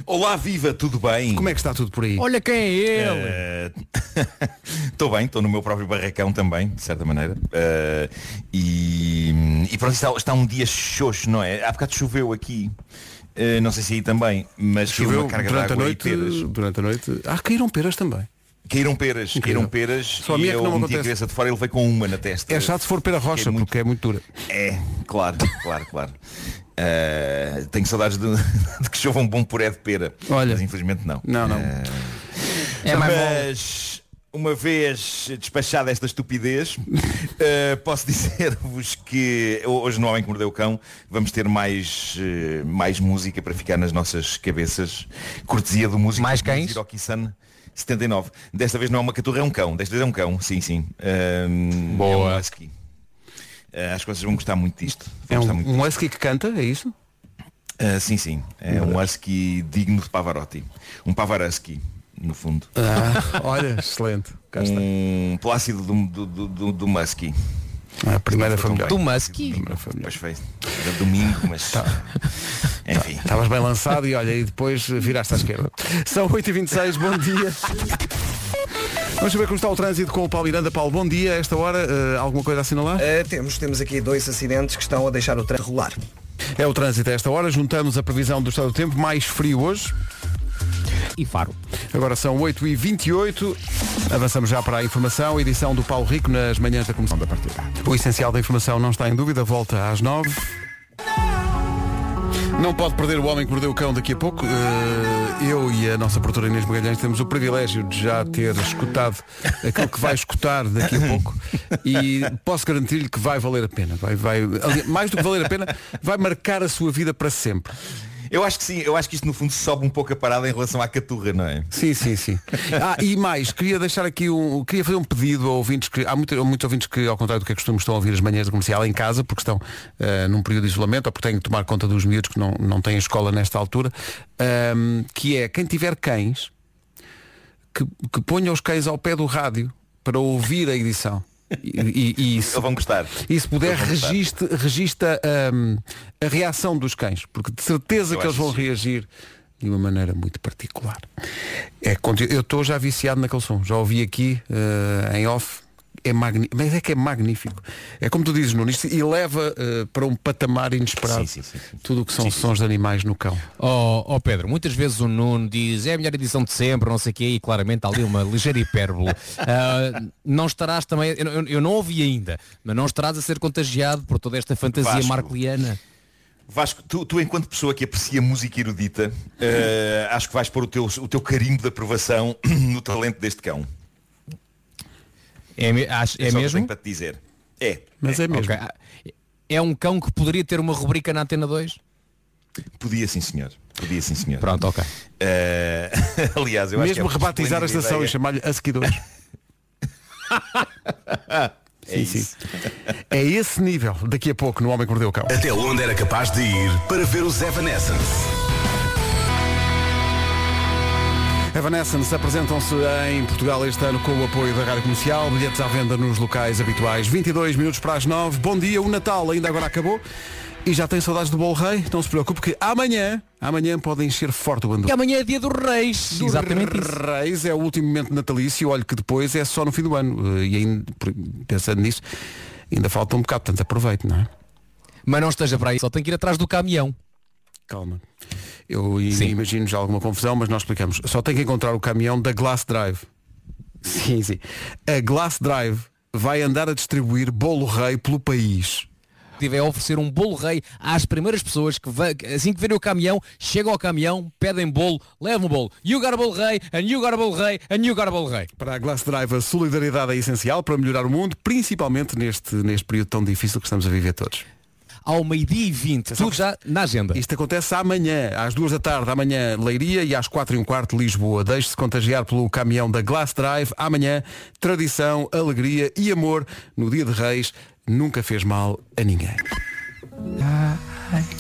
[0.06, 1.36] Olá, viva, tudo bem?
[1.36, 2.18] Como é que está tudo por aí?
[2.20, 3.20] Olha quem é ele.
[3.26, 3.72] Eh,
[4.92, 7.36] Estou bem, estou no meu próprio barracão também, de certa maneira.
[7.52, 8.10] Eh,
[8.52, 11.64] e, e pronto, está, está um dia xoxo, não é?
[11.64, 12.72] Há bocado choveu aqui.
[13.36, 16.08] Eh, não sei se aí também, mas choveu uma carga durante de a noite.
[16.08, 16.34] e peras.
[16.50, 17.22] Durante a noite.
[17.26, 18.28] Ah, caíram peras também.
[18.70, 21.34] Caíram peras, caíram peras Só a mim e que eu não meti a cabeça de
[21.34, 22.54] fora e ele veio com uma na testa.
[22.54, 24.22] É chato se for pera rocha, porque é muito dura.
[24.50, 26.14] É, claro, claro, claro.
[26.78, 28.26] Eh, tenho saudades de,
[28.82, 30.14] de que chova um bom puré de pera.
[30.30, 30.54] Olha.
[30.54, 31.22] Mas infelizmente não.
[31.24, 31.58] Não, não.
[31.58, 31.84] Eh,
[32.86, 36.76] É mais Mas uma vez despachada esta estupidez,
[37.40, 40.80] eh, posso dizer-vos que hoje no Homem que Mordeu o Cão
[41.12, 45.08] vamos ter mais, eh, mais música para ficar nas nossas cabeças.
[45.46, 46.72] Cortesia do músico Mais cães?
[46.72, 47.32] Hiroki-san
[47.76, 48.32] 79.
[48.54, 49.76] Desta vez não é uma caturra, é um cão.
[49.76, 50.86] Desta vez é um cão, sim, sim.
[51.02, 52.32] Ahm, Boa.
[52.34, 52.70] É um husky.
[53.72, 55.06] Eh, acho que vocês vão gostar muito disto.
[55.30, 56.94] É Vão um, gostar muito um husky que canta, é isso?
[57.80, 58.44] ah, sim, sim.
[58.62, 60.64] É um husky digno de Pavarotti.
[61.06, 61.82] Um Pavarotti,
[62.22, 62.68] no fundo.
[62.76, 64.32] Ah, olha, excelente.
[64.52, 64.80] Cá está.
[64.80, 67.34] Um plácido do, do, do, do, do Musky.
[68.06, 68.90] A primeira foi melhor.
[68.90, 69.64] Do Musky.
[70.02, 70.36] Pois foi.
[70.82, 71.72] Era domingo, mas.
[71.72, 71.86] Tá.
[72.88, 73.18] Enfim.
[73.18, 75.72] Estavas bem lançado e olha, e depois viraste à esquerda.
[76.06, 77.54] São 8h26, bom dia.
[79.16, 80.70] Vamos saber como está o trânsito com o Paulo Miranda.
[80.70, 81.34] Paulo, bom dia.
[81.34, 83.00] A esta hora, eh, alguma coisa a assinalar?
[83.00, 85.94] Eh, temos, temos aqui dois acidentes que estão a deixar o trânsito rolar.
[86.58, 87.50] É o trânsito a esta hora.
[87.50, 88.98] Juntamos a previsão do estado do tempo.
[88.98, 89.94] Mais frio hoje.
[91.18, 91.54] E Faro.
[91.94, 93.56] Agora são 8h28.
[94.12, 95.40] Avançamos já para a informação.
[95.40, 97.54] Edição do Paulo Rico nas manhãs da Comissão da Partida.
[97.86, 99.44] O essencial da informação não está em dúvida.
[99.44, 100.30] Volta às 9
[102.62, 104.46] Não pode perder o homem que mordeu o cão daqui a pouco.
[104.46, 109.18] Eh, eu e a nossa produtora Inês Magalhães temos o privilégio de já ter escutado
[109.68, 111.36] aquilo que vai escutar daqui a pouco
[111.84, 113.96] e posso garantir-lhe que vai valer a pena.
[113.96, 114.42] Vai, vai,
[114.88, 115.68] mais do que valer a pena,
[116.02, 117.74] vai marcar a sua vida para sempre.
[118.34, 120.50] Eu acho que sim, eu acho que isto no fundo sobe um pouco a parada
[120.50, 121.64] em relação à caturra, não é?
[121.70, 122.40] Sim, sim, sim.
[122.82, 124.66] Ah, e mais, queria deixar aqui um.
[124.66, 126.04] Queria fazer um pedido a ouvintes que.
[126.04, 128.20] Há muito- muitos ouvintes que, ao contrário do que é costume, estão a ouvir as
[128.20, 129.62] manhãs da comercial em casa, porque estão
[130.00, 132.56] ah, num período de isolamento ou porque têm que tomar conta dos miúdos que não,
[132.60, 133.92] não têm escola nesta altura.
[134.40, 136.52] Ahm, que é quem tiver cães
[137.72, 139.72] que, que ponha os cães ao pé do rádio
[140.04, 141.24] para ouvir a edição.
[141.64, 143.06] E, e, e se, vão gostar.
[143.30, 145.78] e se puder, registe, regista ahm,
[146.24, 149.08] a reação dos cães, porque de certeza Eu que eles vão reagir
[149.60, 150.98] de uma maneira muito particular.
[151.82, 151.96] É,
[152.30, 155.63] eu estou já viciado naquele som, já ouvi aqui eh, em off.
[156.04, 157.62] É magnífico, mas é que é magnífico.
[158.02, 161.60] É como tu dizes, Nuno, isto eleva eh, para um patamar inesperado Sim, sim, sim,
[161.72, 161.78] sim.
[161.82, 163.38] tudo o que são sons de animais no cão.
[163.58, 166.98] Ó ó, Pedro, muitas vezes o Nuno diz é a melhor edição de sempre, não
[166.98, 169.14] sei o quê, e claramente há ali uma ligeira hipérbole.
[169.46, 174.02] Ah, não estarás também, eu, eu- não ouvi ainda, mas não estarás a ser contagiado
[174.04, 175.08] por toda esta fantasia Vasco.
[175.08, 175.80] marcoliana.
[176.48, 180.68] Vasco, tu, tu enquanto pessoa que aprecia música erudita, eh, acho que vais pôr o
[180.68, 183.66] teu, o teu carimbo de aprovação no talento deste cão.
[185.58, 186.58] É, acho- é que eu mesmo?
[186.58, 187.20] tenho para te dizer.
[187.60, 187.80] É.
[188.02, 188.44] Mas é mesmo.
[188.54, 188.56] Ok.
[188.56, 188.74] Ah,
[189.50, 191.78] É um cão que poderia ter uma rubrica na Antena 2?
[192.80, 193.52] Podia sim senhor.
[193.76, 194.40] Podia sim senhor.
[194.40, 194.84] Pronto, ok.
[195.20, 195.92] Eh,
[196.36, 198.08] aliás, eu acho que Mesmo é rebatizar a estação e ideia.
[198.08, 198.90] chamar-lhe Husky 2.
[201.88, 202.38] É isso.
[203.10, 205.26] É esse nível, daqui a pouco, no Homem que Mordeu o Cão.
[205.30, 208.43] Até onde era capaz de ir para ver os Evanescence.
[211.56, 212.74] Evanescence apresentam-se
[213.12, 216.60] em Portugal este ano com o apoio da Rádio Comercial, bilhetes à venda nos locais
[216.60, 217.06] habituais.
[217.08, 218.40] 22 minutos para as 9.
[218.40, 220.02] Bom dia, o Natal ainda agora acabou.
[220.66, 221.86] E já tem saudades do Bolo Rei?
[221.94, 224.88] Não se preocupe que amanhã, amanhã pode encher forte o bandu.
[224.88, 226.18] E amanhã é dia dos reis.
[226.18, 226.90] Do Exatamente isso.
[226.90, 230.40] Reis é o último momento natalício, olho que depois é só no fim do ano.
[230.40, 230.86] Eh, E ainda,
[231.46, 232.02] pensando nisso,
[232.74, 234.28] ainda falta um bocado, portanto aproveite, não é?
[235.06, 236.96] Mas não esteja para aí, só tem que ir atrás do caminhão.
[237.68, 238.02] Calma.
[238.68, 239.26] Eu Sim.
[239.26, 241.02] imagino já alguma confusão, mas nós explicamos.
[241.06, 243.00] Só tem que encontrar o caminhão da Glass Drive.
[243.82, 244.40] Sim, sim.
[244.88, 245.78] A Glass Drive
[246.16, 248.88] vai andar a distribuir bolo rei pelo país.
[249.40, 251.90] Tiver a oferecer um bolo rei às primeiras pessoas que
[252.34, 255.72] assim que verem o caminhão, chegam ao caminhão, pedem bolo, levam o bolo.
[255.84, 258.12] You got a bolo rei, and you got a bolo rei, and you got a
[258.12, 258.48] bolo rei.
[258.58, 262.86] Para a Glass Drive a solidariedade é essencial para melhorar o mundo, principalmente neste, neste
[262.86, 264.46] período tão difícil que estamos a viver todos.
[265.06, 267.18] Ao meio-dia e 20, tudo já na agenda.
[267.18, 270.98] Isto acontece amanhã, às duas da tarde, amanhã Leiria e às quatro e um quarto
[270.98, 271.44] Lisboa.
[271.44, 273.72] Deixe-se contagiar pelo caminhão da Glass Drive.
[273.78, 274.24] Amanhã,
[274.60, 277.54] tradição, alegria e amor no Dia de Reis
[277.88, 279.36] nunca fez mal a ninguém.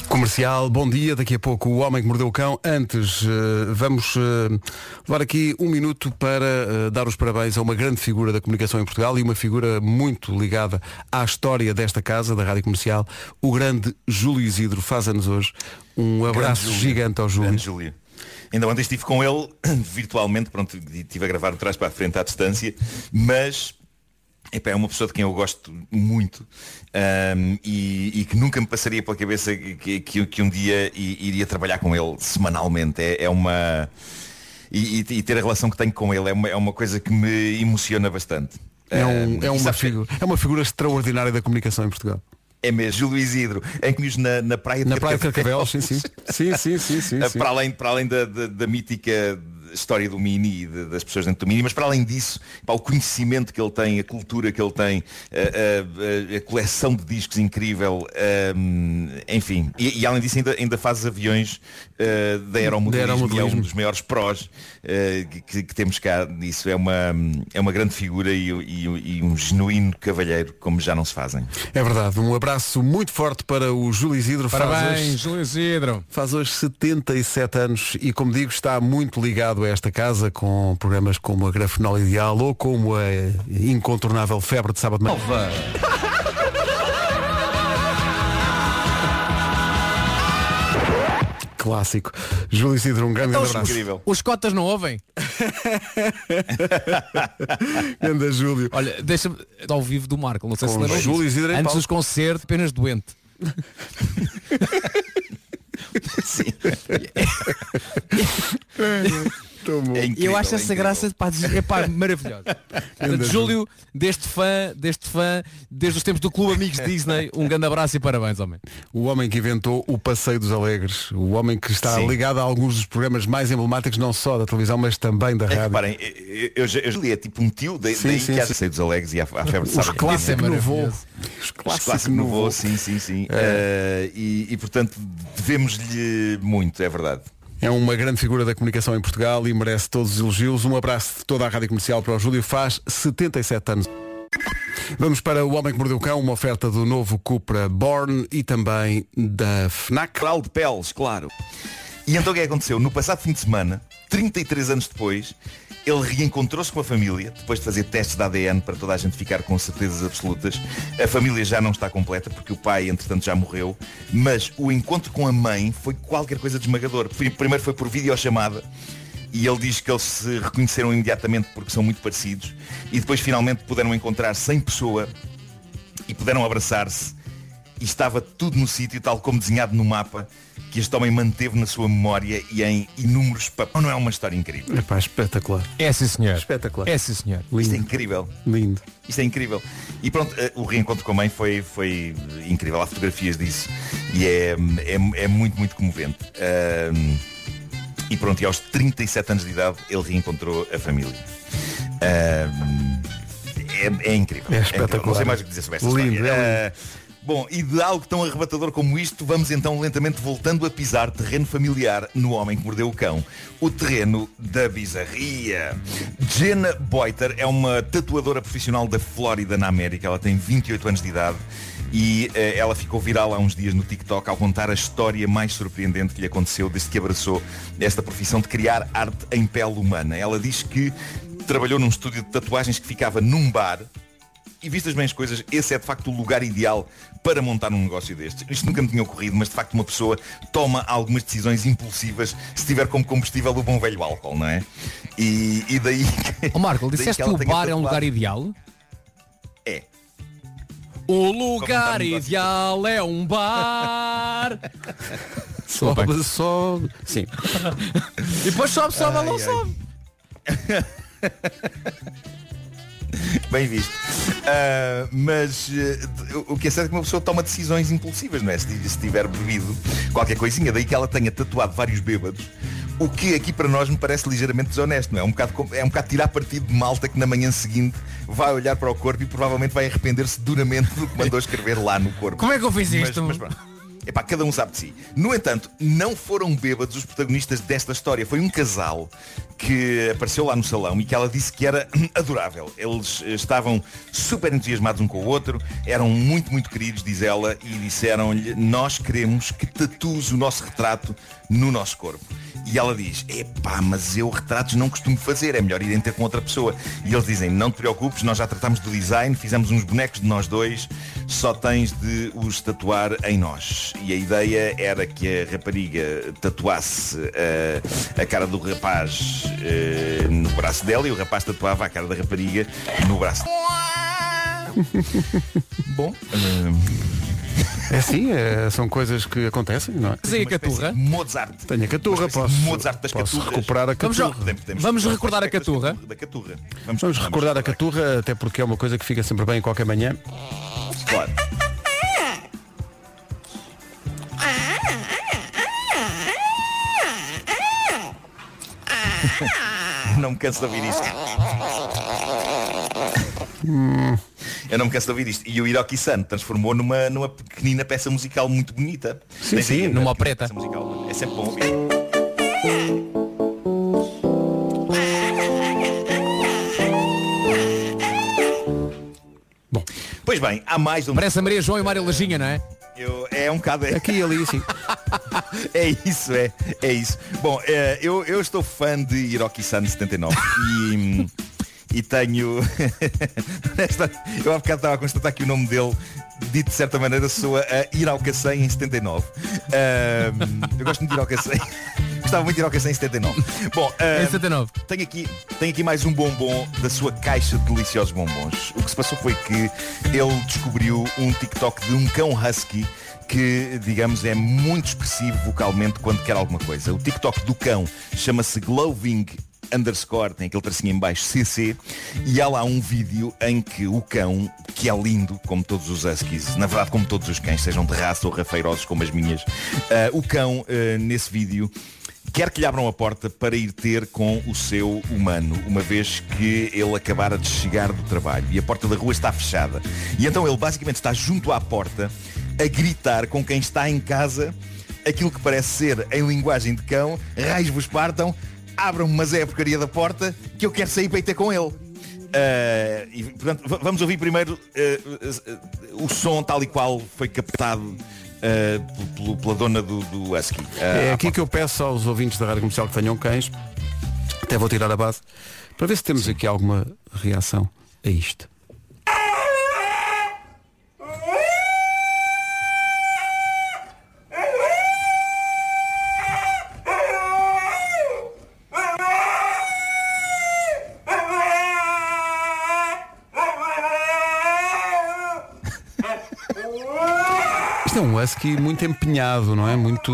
[0.07, 1.15] Comercial, bom dia.
[1.15, 2.59] Daqui a pouco o Homem que Mordeu o Cão.
[2.63, 4.59] Antes, eh, vamos eh,
[5.07, 8.79] levar aqui um minuto para eh, dar os parabéns a uma grande figura da comunicação
[8.79, 10.81] em Portugal e uma figura muito ligada
[11.11, 13.07] à história desta casa, da Rádio Comercial.
[13.41, 15.53] O grande Júlio Isidro faz anos hoje.
[15.97, 17.49] Um abraço gigante ao Júlio.
[17.49, 17.93] Grande Júlio.
[18.51, 19.49] Ainda ontem estive com ele
[19.81, 22.73] virtualmente, pronto, estive a gravar o trás para a frente à distância,
[23.11, 23.73] mas
[24.53, 26.45] epá, é uma pessoa de quem eu gosto muito
[26.93, 31.45] ahm, e, e que nunca me passaria pela cabeça que, que- que um dia iria
[31.45, 33.01] trabalhar com ele semanalmente.
[33.01, 33.89] É, é uma.
[34.71, 37.11] E, e- ter a relação que tenho com ele é uma, é uma coisa que
[37.11, 38.57] me emociona bastante.
[38.89, 42.21] É, um- é uma figura, é uma figura extraordinária da comunicação em Portugal.
[42.61, 45.69] é mesmo, Júlio Isidro, em que nos na, na praia de Na Praia de Carcavelos,
[45.71, 45.99] sim, sim.
[46.29, 47.37] Sim, sim, sim, sim, Uh, sim.
[47.39, 49.11] Para além, para além da, da- da mítica
[49.73, 52.73] história do Mini e de- das pessoas dentro do Mini, mas para além disso, pá,
[52.73, 57.03] o conhecimento que ele tem, a cultura que ele tem, a, a- a- coleção de
[57.05, 58.05] discos incrível,
[58.55, 59.71] um, enfim.
[59.77, 61.59] E, e além disso ainda, ainda faz aviões
[61.99, 63.49] uh, da aeromodelismo, Da aeromodelismo.
[63.49, 64.49] e é um dos maiores prós uh,
[65.47, 66.69] que, que temos cá nisso.
[66.69, 66.93] É uma,
[67.53, 71.45] é uma grande figura e, e- e um genuíno cavalheiro, como já não se fazem.
[71.73, 72.19] É verdade.
[72.19, 74.49] Um abraço muito forte para o Júlio Isidro.
[74.49, 76.03] Faz Parabéns, hoje- Júlio Isidro.
[76.09, 81.17] Faz hoje 77 anos e, como digo, está muito ligado a esta casa com programas
[81.17, 83.01] como a Grafenol Ideal ou como a
[83.49, 85.19] incontornável Febre de Sábado de Manhã.
[91.57, 92.11] Clássico.
[92.49, 94.01] Júlio Isidro, um grande, Então, abraço.
[94.05, 94.99] Os cotas não ouvem?
[98.01, 98.67] Anda, Júlio.
[98.73, 99.37] Olha, deixa-me.
[99.69, 101.37] Ao vivo do Marco, não sei se Com lembram Júlio disso.
[101.37, 103.15] Isidro em Antes dos concertos, apenas doente.
[110.17, 112.43] Eu acho essa graça pá, é pá, maravilhosa.
[112.97, 117.65] Portanto, Júlio, deste fã, deste fã, desde os tempos do Clube Amigos Disney, um grande
[117.65, 118.59] abraço e parabéns, homem.
[118.91, 121.11] O homem que inventou o Passeio dos Alegres.
[121.11, 122.07] O homem que está Sim.
[122.07, 125.49] ligado a alguns dos programas mais emblemáticos, não só da televisão, mas também da É,
[125.49, 125.63] rádio.
[125.63, 128.45] reparem, eu, eu, já- eu é tipo um tio, daí, Sim, daí sim, que há.
[128.47, 129.95] Sei dos Alegres e à, à febre de Os sábado.
[129.97, 130.87] clássicos no voo.
[130.87, 131.05] Os
[131.45, 132.51] Os clássicos no voo.
[132.51, 133.27] sim, sim, sim.
[133.29, 134.97] Eh, e, e, portanto
[135.35, 137.21] devemos-lhe muito, é verdade.
[137.63, 140.65] É uma grande figura da comunicação em Portugal e merece todos os elogios.
[140.65, 142.43] Um abraço de toda a Rádio Comercial para o Júlio.
[142.43, 143.89] Faz 77 anos.
[144.99, 148.43] Vamos para O Homem que Mordeu o Cão, uma oferta do novo Cupra Born e
[148.43, 150.19] também da FNAC.
[150.41, 151.29] De peles, claro.
[152.05, 152.79] E então o que é que aconteceu?
[152.79, 155.33] No passado fim de semana, 33 anos depois,
[155.85, 159.15] ele reencontrou-se com a família, depois de fazer testes de ADN para toda a gente
[159.15, 160.59] ficar com certezas absolutas.
[161.01, 163.77] A família já não está completa, porque o pai, entretanto, já morreu,
[164.11, 167.07] mas o encontro com a mãe foi qualquer coisa de esmagador.
[167.09, 168.61] Pri- Primeiro foi por videochamada,
[169.31, 172.53] e ele diz que eles se reconheceram imediatamente porque são muito parecidos,
[172.91, 175.07] e depois finalmente puderam encontrar-se em pessoa
[176.07, 177.15] e puderam abraçar-se
[177.83, 180.25] e estava tudo no sítio, tal como desenhado no mapa,
[180.71, 183.83] que este homem manteve na sua memória e em inúmeros papéis.
[183.83, 184.77] Não é uma história incrível?
[184.77, 185.61] Epá, espetacular.
[185.77, 186.37] É sim, senhor.
[186.37, 186.87] Espetacular.
[186.87, 187.43] É sim, senhor.
[187.59, 188.29] Isto é incrível.
[188.47, 188.81] Lindo.
[189.05, 189.61] Isto é incrível.
[190.01, 192.15] E pronto, eh, o reencontro com a mãe foi, foi
[192.47, 192.81] incrível.
[192.81, 193.67] Há fotografias disso.
[194.13, 196.19] E é, é, é muito, muito comovente.
[198.09, 201.13] E pronto, e aos 37 anos de idade ele reencontrou a família.
[201.99, 202.47] É,
[203.83, 204.05] é incrível.
[204.05, 204.61] É incrível.
[204.61, 205.05] espetacular.
[205.05, 206.31] Não sei mais o que dizer sobre esta Lindo, história.
[206.31, 210.69] é Ah, Bom, e de algo tão arrebatador como isto, vamos então lentamente voltando a
[210.69, 213.23] pisar terreno familiar no Homem que Mordeu o Cão.
[213.61, 215.73] O terreno da bizarria.
[216.19, 220.07] Jenna Boiter é uma tatuadora profissional da Flórida, na América.
[220.07, 221.37] Ela tem 28 anos de idade
[221.93, 225.53] e eh, ela ficou viral há uns dias no TikTok ao contar a história mais
[225.53, 227.41] surpreendente que lhe aconteceu desde que abraçou
[227.79, 230.17] esta profissão de criar arte em pele humana.
[230.17, 230.91] Ela diz que
[231.47, 233.79] trabalhou num estúdio de tatuagens que ficava num bar
[234.63, 236.87] e vistas bem as coisas, esse é de facto o lugar ideal
[237.23, 238.45] para montar um negócio destes.
[238.49, 240.17] Isto nunca me tinha ocorrido, mas de facto uma pessoa
[240.51, 244.63] toma algumas decisões impulsivas se tiver como combustível o bom velho álcool, não é?
[245.17, 246.05] E, e daí.
[246.53, 248.53] Ó Marco, disseste que, ela o bar é um lugar ideal?
[249.65, 249.83] É.
[251.07, 254.59] O lugar ideal é um bar.
[255.65, 256.23] Só, Desculpem.
[256.23, 256.79] só.
[257.03, 257.25] Sim.
[258.45, 259.39] E depois sobe, sobe, Ai, não ai.
[259.39, 259.75] sobe.
[263.51, 263.91] Bem visto.
[264.45, 265.99] Ah, mas eh,
[266.47, 268.57] o que é certo é que uma pessoa toma decisões impulsivas, não é?
[268.57, 269.75] Se, se tiver bebido
[270.11, 272.45] qualquer coisinha, daí que ela tenha tatuado vários bêbados,
[272.99, 275.23] o que aqui para nós me parece ligeiramente desonesto, não é?
[275.23, 278.75] Um bocado, é um bocado tirar partido de malta que na manhã seguinte vai olhar
[278.75, 282.37] para o corpo e provavelmente vai arrepender-se duramente do que mandou escrever lá no corpo.
[282.37, 283.23] Como é que eu fiz Mas- isto?
[283.23, 283.72] mas pronto.
[284.05, 284.93] Epá, cada um sabe de si.
[285.15, 288.25] No entanto, não foram bêbados os protagonistas desta história.
[288.25, 289.09] Foi um casal
[289.57, 292.71] que apareceu lá no salão e que ela disse que era adorável.
[292.77, 297.69] Eles estavam super entusiasmados um com o outro, eram muito, muito queridos, diz ela, e
[297.79, 301.15] disseram-lhe, nós queremos que tatues o nosso retrato
[301.49, 302.23] no nosso corpo.
[302.65, 306.23] E ela diz, epá, mas eu retratos não costumo fazer, é melhor irem ter com
[306.23, 306.75] outra pessoa.
[307.05, 310.27] E eles dizem, não te preocupes, nós já tratámos do design, fizemos uns bonecos de
[310.27, 310.87] nós dois,
[311.27, 313.93] só tens de os tatuar em nós.
[314.03, 317.81] E a ideia era que a rapariga tatuasse eh,
[318.17, 322.15] a cara do rapaz eh, no braço dela e o rapaz tatuava a cara da
[322.15, 322.65] rapariga
[323.07, 323.43] no braço.
[325.95, 326.13] Bom,
[327.91, 330.15] É assim, é, são coisas que acontecem, não é?
[330.17, 330.91] Tem a caturra.
[330.93, 331.53] Mozart.
[331.67, 333.55] Tenho a caturra, posso, Mozart das posso caturras.
[333.55, 334.35] recuperar a Vamos, caturra.
[334.39, 335.97] ao- Podemos- vamos recordar a caturra.
[336.07, 336.55] Da caturra.
[336.85, 339.85] Vamos recordar a caturra, até porque é uma coisa que fica sempre bem em qualquer
[339.85, 340.15] manhã.
[341.07, 341.31] Claro.
[350.17, 351.03] Não me canso de ouvir isto.
[354.73, 355.43] Eu não me canso de ouvir isto.
[355.47, 359.21] E o Hiroki-san transformou numa, numa pequenina peça musical muito bonita.
[359.39, 361.05] Sim, sim, numa peça musical.
[361.07, 361.61] É sempre bom ouvir.
[369.71, 369.83] Bom.
[370.25, 371.13] Pois bem, há mais um.
[371.13, 372.59] Parece a Maria João e Mário Lajinha, não é?
[372.97, 373.85] Eu, é um bocado.
[373.85, 374.59] Aqui e ali, sim.
[375.73, 376.51] É isso, é.
[376.81, 377.17] É isso.
[377.41, 380.35] Bom, eh, eu, eu estou fã de Hiroki-san 79
[380.91, 381.27] e,
[381.93, 382.59] e tenho.
[384.43, 385.95] Eu há bocado estava a constatar que o nome dele,
[386.51, 389.25] dito de certa maneira, soa a Irauka-san em 79.
[389.67, 391.51] Ahm, eu gosto muito de Irauka-san.
[392.21, 393.43] Gostava muito de Irauka-san em 79.
[393.73, 394.71] Bom, ahm, Em 79.
[394.87, 395.27] tenho aqui,
[395.59, 398.71] tenho aqui mais um bombom da sua caixa de deliciosos bombons.
[398.75, 399.69] O que se passou foi que
[400.15, 402.85] ele descobriu um TikTok de um cão husky
[403.27, 406.93] que, digamos, é muito expressivo vocalmente quando quer alguma coisa.
[406.93, 409.25] O TikTok do cão chama-se Gloving
[409.73, 411.75] underscore, tem aquele tracinho em baixo, CC,
[412.25, 416.05] e há lá um vídeo em que o cão, que é lindo, como todos os
[416.05, 419.43] huskies, na verdade como todos os cães, sejam de raça ou rafeirosos como as minhas,
[419.89, 421.71] ah, o cão, ah, nesse vídeo,
[422.31, 426.19] quer que lhe abram a porta para ir ter com o seu humano, uma vez
[426.19, 429.81] que ele acabara de chegar do trabalho e a porta da rua está fechada.
[430.17, 432.11] E então ele basicamente está junto à porta
[432.59, 434.53] a gritar com quem está em casa
[435.05, 438.33] aquilo que parece ser, em linguagem de cão, raios vos partam,
[438.77, 441.51] abram-me, mas é a porcaria da porta, que eu quero sair para ir ter com
[441.51, 441.71] ele.
[442.35, 447.95] Ah, e, portanto, vamos ouvir primeiro ah, ah, o som tal e qual foi captado
[449.15, 450.59] pelo- pela dona do, do Husky.
[450.79, 453.51] É aqui que eu peço aos ouvintes da Rádio Comercial que tenham cães,
[454.41, 455.21] até vou tirar a base,
[455.77, 457.69] para ver se temos aqui alguma reação
[458.03, 458.49] a isto.
[477.93, 479.75] Isto é um husky muito empenhado, não é?
[479.75, 480.11] Muito.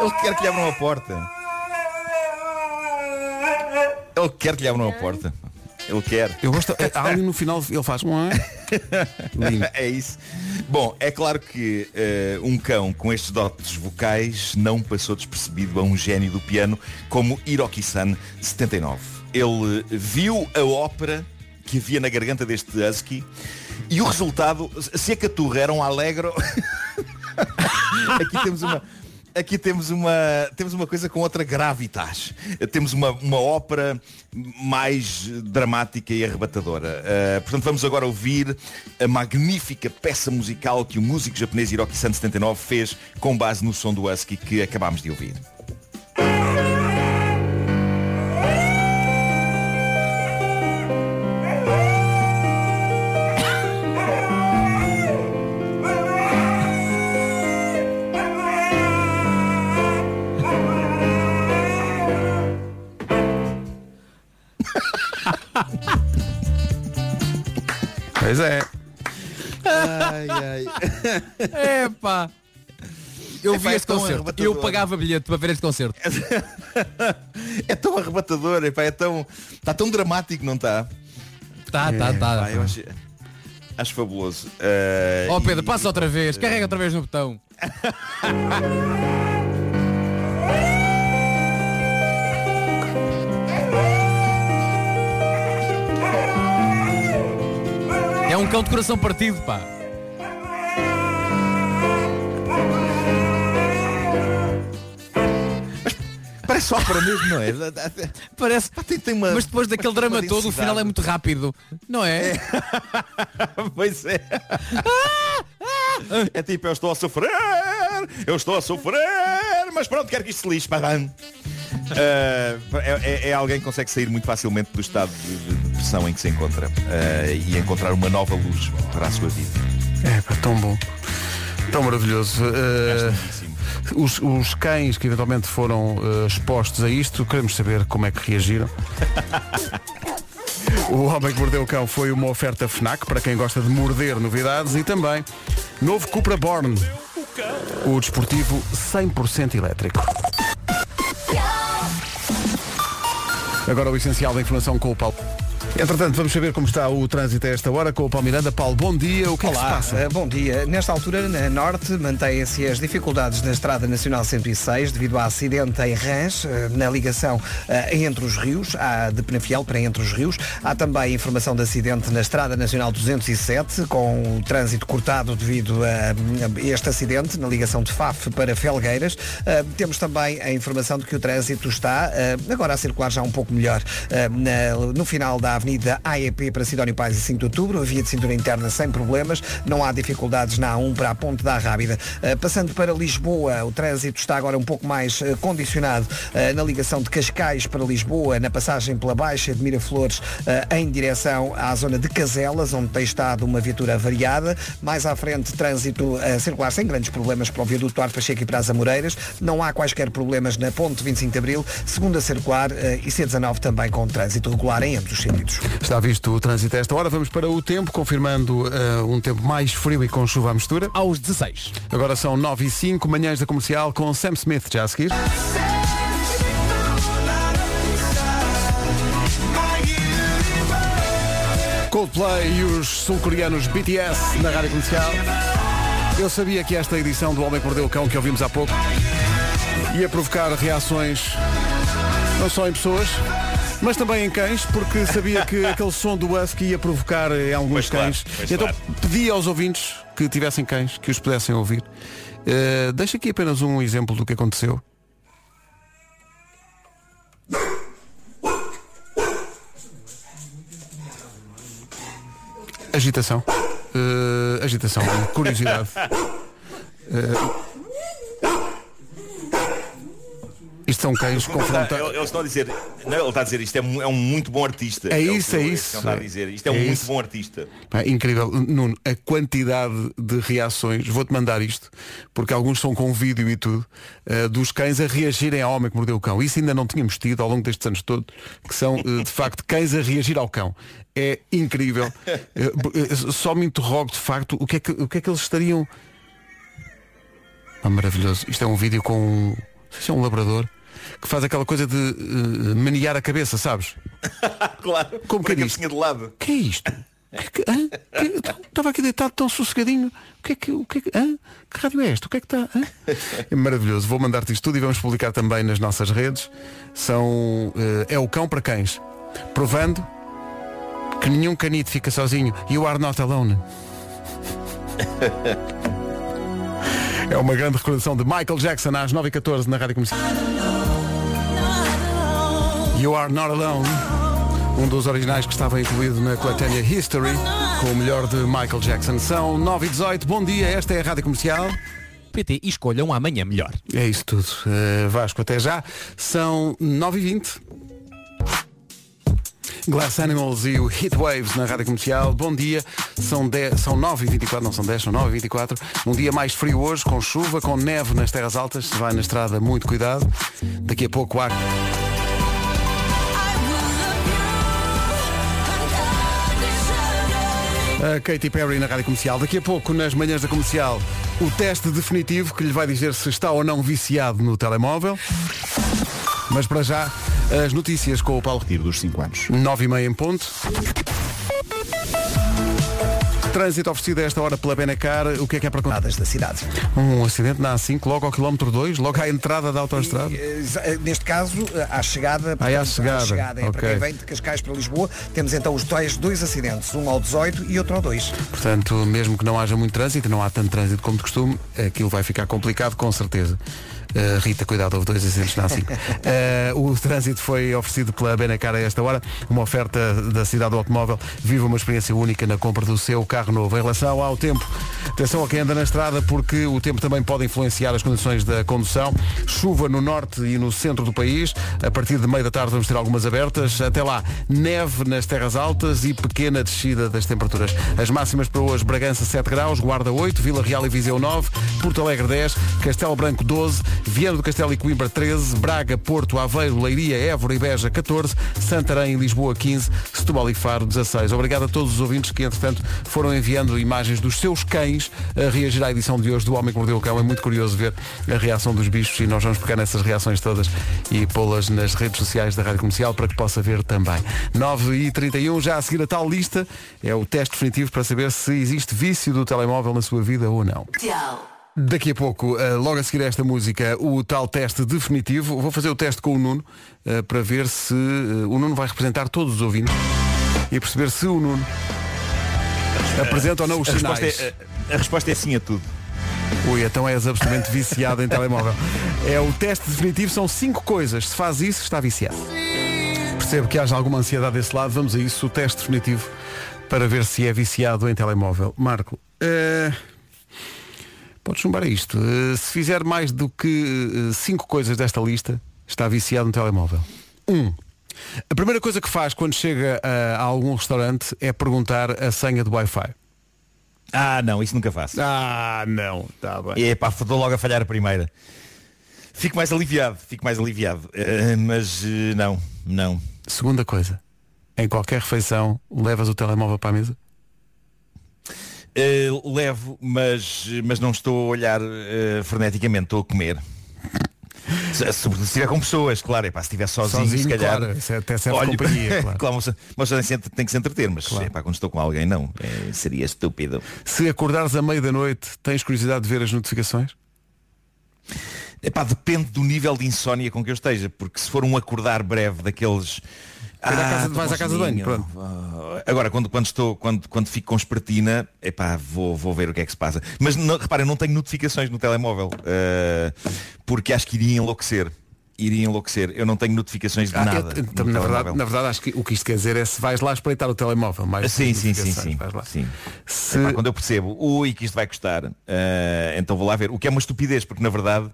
[0.00, 1.30] Ele quer que lhe abram a porta.
[4.14, 5.34] Ele quer que lhe abram a porta.
[5.88, 6.38] Ele quer.
[6.40, 6.76] Eu gosto.
[6.78, 8.02] é, Ali no final ele faz.
[9.74, 10.20] é isso.
[10.68, 15.82] Bom, é claro que eh, um cão com estes dotes vocais não passou despercebido a
[15.82, 19.00] um gênio do piano como Hiroki-san 79.
[19.34, 21.26] Ele viu a ópera
[21.64, 23.24] que havia na garganta deste husky
[23.88, 26.32] e o resultado, se a caturra era um alegro,
[28.10, 28.82] aqui temos uma
[29.34, 30.12] aqui temos uma
[30.56, 32.32] temos uma coisa com outra gravitas.
[32.72, 34.00] Temos uma, uma ópera
[34.34, 37.02] mais dramática e arrebatadora.
[37.02, 38.56] Uh, portanto vamos agora ouvir
[38.98, 43.92] a magnífica peça musical que o músico japonês Hiroki-san 79 fez com base no som
[43.92, 45.34] do husky que acabámos de ouvir
[72.06, 72.30] Epá.
[73.42, 74.34] Eu Epá, vi é este tão concerto.
[74.42, 75.94] Eu pagava bilhete para ver este concerto.
[77.68, 80.88] é tão arrebatador epá, é tão está tão dramático não está
[81.70, 82.38] Tá, tá, tá.
[82.42, 82.82] Pá, eu acho,
[83.76, 86.36] acho fabuloso Uh, Ó Pedro, e- passa outra vez.
[86.38, 87.40] Carrega outra vez no botão.
[98.28, 99.75] É um cão de coração partido, pá.
[106.56, 107.52] Parece ópera mesmo, não é?
[108.36, 108.70] Parece.
[108.86, 111.54] tem, tem uma, Mas depois daquele drama todo, o final é muito rápido.
[111.86, 112.32] Não é?
[113.74, 114.20] Pois é.
[116.32, 117.30] É tipo, eu estou a sofrer,
[118.26, 119.00] eu estou a sofrer,
[119.72, 120.68] mas pronto, quero que isto se lixe.
[120.68, 121.10] Padam.
[121.90, 126.06] Ah, é, é- é alguém que consegue sair muito facilmente do estado de, de depressão
[126.08, 129.58] em que se encontra ah, e encontrar uma nova luz para a sua vida.
[130.04, 130.76] É, pá, tão bom.
[131.72, 132.44] Tão maravilhoso.
[132.44, 133.12] Eh,
[133.94, 138.30] os, os cães que eventualmente foram eh, expostos a isto, queremos saber como é que
[138.30, 138.68] reagiram.
[140.88, 144.20] O Homem que Mordeu o Cão foi uma oferta FNAC para quem gosta de morder
[144.20, 145.24] novidades e também
[145.82, 146.76] novo Cupra Born,
[147.84, 150.00] o desportivo 100% elétrico.
[153.68, 155.16] Agora o essencial da informação com o Paulo.
[155.78, 158.50] Entretanto, vamos saber como está o trânsito a esta hora com o Paulo Miranda.
[158.50, 159.30] Paulo, bom dia.
[159.30, 159.96] O que é que se Olá, passa?
[159.96, 160.64] eh, bom dia.
[160.64, 165.92] Nesta altura, na Norte, mantêm-se as dificuldades na Estrada Nacional 106 devido a acidente em
[165.92, 170.38] Rãs, eh, na ligação eh, entre os rios, há de Penafiel para entre os rios.
[170.64, 176.14] Há também informação de acidente na Estrada Nacional 207, com o trânsito cortado devido a
[176.66, 179.16] este acidente na ligação de Faf para Felgueiras.
[179.76, 182.10] Temos também a informação de que o trânsito está
[182.50, 183.82] agora a circular já um pouco melhor
[184.94, 185.65] no final da Avenida
[186.04, 189.42] AEP para Sidónio Pais e 5 de Outubro, a via de cintura interna sem problemas,
[189.64, 191.98] não há dificuldades na A1 para a Ponte da Rábida.
[192.22, 196.62] Eh, Passando para Lisboa, o trânsito está agora um pouco mais eh, condicionado eh, na
[196.62, 200.20] ligação de Cascais para Lisboa, na passagem pela Baixa de Miraflores
[200.70, 204.56] em direção à zona de Caselas, onde tem estado uma viatura variada.
[204.82, 208.46] Mais à frente, trânsito a circular sem grandes problemas para o viaduto Duarte Pacheco e
[208.46, 209.16] para as Amoreiras.
[209.40, 214.06] Não há quaisquer problemas na Ponte 25 de Abril, segunda circular e C19 também com
[214.06, 215.55] trânsito regular em ambos os sentidos.
[215.80, 217.08] Está visto o trânsito a esta hora.
[217.08, 220.90] Vamos para o tempo, confirmando eh, um tempo mais frio e com chuva à mistura.
[220.92, 221.72] Aos 16.
[221.90, 225.10] Agora são 9 e 5, manhãs da comercial com Sam Smith já a seguir.
[231.90, 235.10] Coldplay e os sul-coreanos BTS na rádio comercial.
[236.18, 238.72] Eu sabia que esta edição do Homem que Mordeu o Cão, que ouvimos há pouco,
[239.98, 241.32] ia provocar reações
[242.38, 243.08] não só em pessoas,
[243.82, 247.72] mas também em cães, porque sabia que aquele som do husky ia provocar em alguns
[247.72, 248.24] Pois claro, cães.
[248.36, 248.82] pois então claro.
[249.00, 251.82] pedi aos ouvintes que tivessem cães, que os pudessem ouvir.
[251.82, 254.80] Uh, deixa aqui apenas um exemplo do que aconteceu.
[262.92, 263.42] Agitação.
[263.94, 265.02] Uh, agitação,
[265.34, 265.88] curiosidade.
[270.86, 272.14] isto são cães confrontados.
[272.14, 272.66] ele está a dizer,
[273.04, 275.08] não, ele está a dizer isto é, mu- é um muito bom artista.
[275.08, 275.96] É o isso, é isso.
[275.98, 277.06] Está a dizer, isto é, um É muito isso.
[277.06, 277.68] bom artista.
[277.90, 278.50] Pá, incrível.
[278.50, 281.90] Nuno, a quantidade de reações, vou-te mandar isto,
[282.32, 283.84] porque alguns são com vídeo e tudo,
[284.26, 286.42] eh, dos cães a reagirem ao homem que mordeu o cão.
[286.42, 288.26] Isso ainda não tínhamos tido ao longo destes anos todos,
[288.68, 290.74] que são, eh, de facto, cães a reagir ao cão.
[291.14, 292.12] É incrível.
[292.54, 295.40] Eh, Só me interrogo, de facto, o que é que, o que, é que eles
[295.40, 295.86] estariam...
[297.82, 298.44] Ah, maravilhoso.
[298.48, 299.56] Isto é um vídeo com um,
[299.90, 300.68] se é um labrador
[301.20, 303.94] que faz aquela coisa de eh, menear a cabeça, sabes?
[304.82, 305.20] claro.
[305.26, 306.32] Como que é cabecinha de lado.
[306.38, 306.92] Que é isto?
[306.92, 307.04] Hã?
[307.52, 307.64] Que-
[308.68, 310.08] Estava aqui deitado tão sossegadinho.
[310.08, 311.36] O que é que, o que, é que, hã?
[311.70, 312.26] que rádio é esta?
[312.26, 312.68] O que é que está?
[313.50, 314.06] É maravilhoso.
[314.06, 316.50] Vou mandar-te isto tudo e vamos publicar também nas nossas redes.
[316.94, 319.00] São eh, é o cão para cães,
[319.54, 320.06] provando
[321.20, 322.54] que nenhum canito fica sozinho.
[322.70, 323.58] You are not alone.
[327.28, 330.20] É uma grande recordação de Michael Jackson às 9h14 na Rádio Comercial.
[332.98, 333.86] You Are Not Alone.
[334.78, 337.32] Um dos originais que estava incluído na coletânea History,
[337.80, 339.18] com o melhor de Michael Jackson.
[339.18, 341.66] São 9 e 18 bom dia, esta é a Rádio Comercial.
[342.32, 343.70] PT e escolham amanhã melhor.
[343.94, 344.46] É isso tudo.
[344.66, 345.84] Uh, Vasco, até já.
[346.16, 347.60] São 9 e 20
[349.88, 352.32] Glass Animals e o Heat Waves na Rádio Comercial.
[352.32, 352.82] Bom dia.
[353.20, 355.76] São, 10, são 9 e 24 não são 10, são 9 e 24
[356.06, 358.86] Um dia mais frio hoje, com chuva, com neve nas terras altas.
[358.86, 360.26] Se vai na estrada, muito cuidado.
[360.82, 361.48] Daqui a pouco há...
[368.14, 369.36] A Katy Perry na Rádio Comercial.
[369.36, 371.02] Daqui a pouco, nas manhãs da comercial,
[371.40, 375.18] o teste definitivo que lhe vai dizer se está ou não viciado no telemóvel.
[376.50, 377.10] Mas para já,
[377.64, 379.48] as notícias com o Paulo Retiro dos 5 anos.
[379.50, 380.46] 9 e meia em ponto.
[383.56, 385.26] Trânsito oferecido a esta hora pela Benacar.
[385.40, 385.96] O que é que é para contar?
[386.02, 386.60] da cidade.
[386.94, 390.30] Um acidente na A5, logo ao quilómetro 2, logo à entrada da autoestrada.
[390.34, 393.60] Eh, Neste caso, eh, à chegada, Ah, é à portanto, chegada.
[393.62, 393.88] é para Ok.
[393.88, 397.64] quem vem de Cascais para Lisboa, temos então os dois, dois acidentes, um ao 18
[397.66, 398.28] e outro ao 2.
[398.50, 402.10] Portanto, mesmo que não haja muito trânsito, não há tanto trânsito como de costume, aquilo
[402.10, 403.58] vai ficar complicado com certeza.
[404.14, 405.82] Uh, Rita, cuidado, houve dois acentos na A5.
[406.74, 410.78] Uh, o trânsito foi oferecido pela Benacar a esta hora, uma oferta da cidade do
[410.78, 411.18] automóvel.
[411.42, 413.76] Viva uma experiência única na compra do seu carro novo.
[413.76, 414.64] Em relação ao tempo,
[415.08, 418.64] atenção a quem anda na estrada, porque o tempo também pode influenciar as condições da
[418.64, 419.14] condução.
[419.46, 421.54] Chuva no norte e no centro do país.
[421.82, 423.80] A partir de meio da tarde vamos ter algumas abertas.
[423.80, 427.74] Até lá, neve nas terras altas e pequena descida das temperaturas.
[427.96, 431.50] As máximas para hoje, Bragança 7 graus, Guarda 8, Vila Real e Viseu 9,
[431.82, 436.80] Porto Alegre 10, Castelo Branco 12, Viana do Castelo e Coimbra 13, Braga, Porto, Aveiro,
[436.80, 441.32] Leiria, Évora e Beja 14, Santarém e Lisboa 15, Setúbal e Faro 16.
[441.32, 445.82] Obrigado a todos os ouvintes que, entretanto, foram enviando imagens dos seus cães a reagir
[445.82, 447.18] à edição de hoje do Homem que Mordeu o Cão.
[447.18, 447.94] É muito curioso ver
[448.32, 450.68] a reação dos bichos e nós vamos pegar nessas reações todas
[451.10, 454.22] e pô-las nas redes sociais da Rádio Comercial para que possa ver também.
[454.54, 456.66] 9 e 31, já a seguir a tal lista,
[457.02, 460.64] é o teste definitivo para saber se existe vício do telemóvel na sua vida ou
[460.64, 460.86] não.
[461.78, 465.60] Daqui a pouco, eh, logo a seguir a esta música, o tal teste definitivo.
[465.60, 466.64] Vou fazer o teste com o Nuno
[467.04, 469.92] eh, para ver se eh, o Nuno vai representar todos os ouvintes
[470.72, 471.64] e perceber se o Nuno
[473.20, 474.18] apresenta ou não os A sinais.
[474.20, 474.54] resposta é-
[474.90, 475.82] a- a resposta é sim a tudo.
[476.68, 478.74] Ui, então és absolutamente viciado em telemóvel.
[479.28, 481.28] É o teste definitivo, são cinco coisas.
[481.28, 482.36] Se faz isso, está viciado.
[483.38, 484.92] Percebo que haja alguma ansiedade desse lado.
[484.92, 486.26] Vamos a isso, o teste definitivo
[486.88, 488.72] para ver se é viciado em telemóvel.
[488.78, 489.92] Marco, eh,
[491.46, 492.18] podes chumbar a isto.
[492.18, 496.98] Eh, se fizer mais do que eh, cinco coisas desta lista, está viciado no telemóvel.
[497.48, 497.72] Um.
[498.50, 502.64] A primeira coisa que faz quando chega a, a algum restaurante é perguntar a senha
[502.64, 503.14] do Wi-Fi.
[504.12, 505.20] Ah, não, isso nunca faço.
[505.20, 506.84] Ah, não, está bem.
[506.84, 508.30] E pá, dou logo a falhar a primeira.
[509.32, 511.08] Fico mais aliviado, fico mais aliviado.
[511.12, 513.20] Eh, mas eh, não, não.
[513.46, 514.20] Segunda coisa,
[514.76, 517.16] em qualquer refeição levas o telemóvel para a mesa?
[518.98, 523.58] Eh, levo, mas, mas não estou a olhar eh, freneticamente, estou a comer.
[524.92, 527.76] Se, se estiver com pessoas, claro, é pá, se estiver sozinho, Sozinho, se calhar.
[527.78, 529.54] claro, é até serve olho- companhia, claro.
[529.54, 530.08] mas, mas
[530.56, 532.50] tem, que se- entreter, mas é pá, quando estou com alguém, não.
[532.58, 533.82] Eh, seria estúpido.
[534.04, 537.12] Se acordares à meia da noite, tens curiosidade de ver as notificações?
[538.82, 542.22] Epá, depende do nível de insónia com que eu esteja, porque se for um acordar
[542.22, 543.20] breve daqueles.
[543.86, 545.26] Vais à casa- vais à casa de banho.
[545.38, 549.74] Ah, Agora, quando, quando, estou, quando, quando fico com espertina, epá, vou, vou ver o
[549.74, 550.20] que é que se passa.
[550.40, 553.32] Mas não, repara, eu não tenho notificações no telemóvel, ah,
[553.84, 555.10] porque acho que iria enlouquecer.
[555.58, 556.32] Iria enlouquecer.
[556.34, 557.72] Eu não tenho notificações de Ah, nada.
[557.76, 560.00] eu- então, na, verdade, na verdade, acho que o que isto quer dizer é se
[560.00, 561.24] vais lá espreitar o telemóvel.
[561.26, 562.38] Mais Sim, sim, sim, sim.
[562.64, 562.86] sim.
[563.24, 566.90] Se- Epá, quando eu percebo, ui, que isto vai custar, ah, então vou lá ver.
[566.90, 568.30] O que é uma estupidez, porque na verdade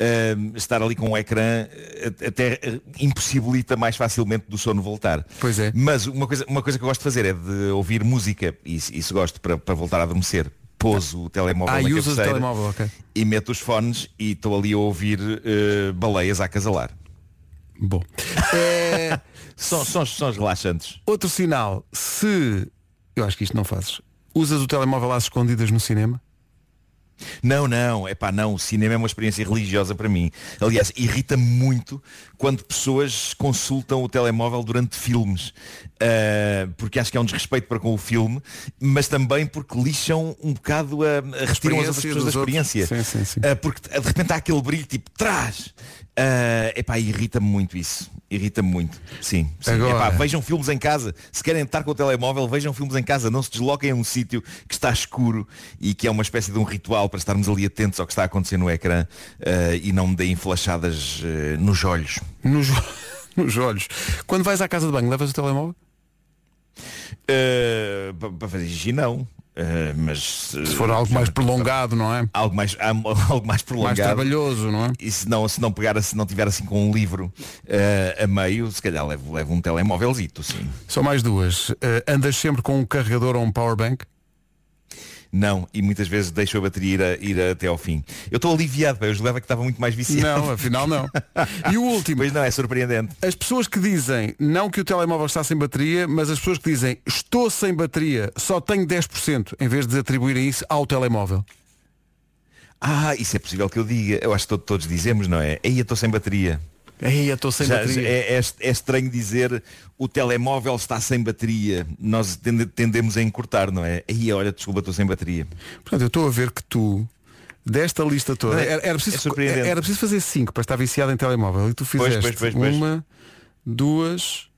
[0.00, 2.60] ah, estar ali com o ecrã ah, até
[3.00, 5.24] impossibilita mais facilmente do sono voltar.
[5.40, 5.72] Pois é.
[5.74, 8.76] Mas uma coisa, uma coisa que eu gosto de fazer é de ouvir música, e
[8.76, 10.50] isso gosto para, para voltar a adormecer.
[10.78, 12.90] Pouso o telemóvel Ah, na usas o cabeceira telemóvel, ok.
[13.14, 16.90] e meto os fones e estou ali a ouvir ah, baleias a acasalar.
[17.78, 18.02] Bom.
[18.54, 19.20] É,
[19.56, 21.00] Sons, sons, sons relaxantes.
[21.06, 22.70] outro sinal, se.
[23.14, 24.00] Eu acho que isto não fazes.
[24.34, 26.20] Usas o telemóvel às escondidas no cinema?
[27.42, 30.30] Não, não, é pá, não, o cinema é uma experiência religiosa para mim.
[30.60, 32.02] Aliás, irrita-me muito
[32.36, 35.52] quando pessoas consultam o telemóvel durante filmes.
[36.00, 38.40] Ah, porque acho que é um desrespeito para com o filme,
[38.80, 42.86] mas também porque lixam um bocado a, a retiram as outras pessoas da experiência.
[42.86, 43.40] Sim, sim, sim.
[43.42, 45.74] Ah, porque de repente há aquele brilho tipo trás.
[46.18, 48.10] É epá, irrita-me muito isso.
[48.30, 48.98] Irrita-me muito.
[49.20, 49.50] Sim.
[49.60, 49.70] sim.
[49.72, 51.14] Agora- Epá, vejam filmes em casa.
[51.30, 53.30] Se querem estar com o telemóvel, vejam filmes em casa.
[53.30, 55.46] Não se desloquem a um sítio que está escuro
[55.78, 58.22] e que é uma espécie de um ritual para estarmos ali atentos ao que está
[58.22, 59.06] a acontecer no ecrã
[59.40, 62.18] eh, e não me deem flashadas eh, nos olhos.
[62.42, 62.68] Nos,
[63.36, 63.86] nos olhos.
[64.26, 65.76] Quando vais à casa de banho, levas o telemóvel?
[68.18, 69.26] Pa- para fazer xixi não.
[69.58, 72.28] Eh, mas Se for algo mais prolongado, não é?
[72.34, 72.76] algo mais
[73.30, 74.92] algo mais prolongado Mais trabalhoso, não é?
[75.00, 77.32] e se não se não pegar se não tiver assim com um livro
[77.66, 81.70] eh, a meio se calhar levo, levo um telemóvelzito sim Só mais duas.
[81.80, 84.04] Eh, andas sempre com um carregador ou um powerbank?
[85.36, 88.02] Não e muitas vezes deixo a bateria ir, a- ir até ao fim.
[88.30, 90.42] Eu estou aliviado eu julgava que estava muito mais viciado.
[90.46, 91.08] Não, afinal não.
[91.70, 93.14] E o último, pois não é surpreendente.
[93.22, 96.70] As pessoas que dizem não que o telemóvel está sem bateria, mas as pessoas que
[96.70, 101.44] dizem estou sem bateria, só tenho 10%, em vez de atribuírem isso ao telemóvel.
[102.80, 104.18] ah isso é possível que eu diga.
[104.22, 105.58] Eu acho que to- todos dizemos não é?
[105.64, 106.60] Aí eu estou sem bateria
[107.00, 108.08] Eu estou sem Já- bateria.
[108.08, 109.62] é, é- é estranho dizer
[109.98, 114.80] o telemóvel está sem bateria nós tende- tendemos a encurtar não é aí olha desculpa
[114.80, 115.46] estou sem bateria
[115.84, 117.06] Portanto, eu estou a ver que tu,
[117.64, 121.12] desta lista toda, é- era, era preciso, é era preciso fazer 5 para estar viciado
[121.12, 121.68] em telemóvel.
[121.68, 122.74] E tu fizeste pois, pois, pois.
[122.76, 123.04] uma,
[123.64, 124.48] duas,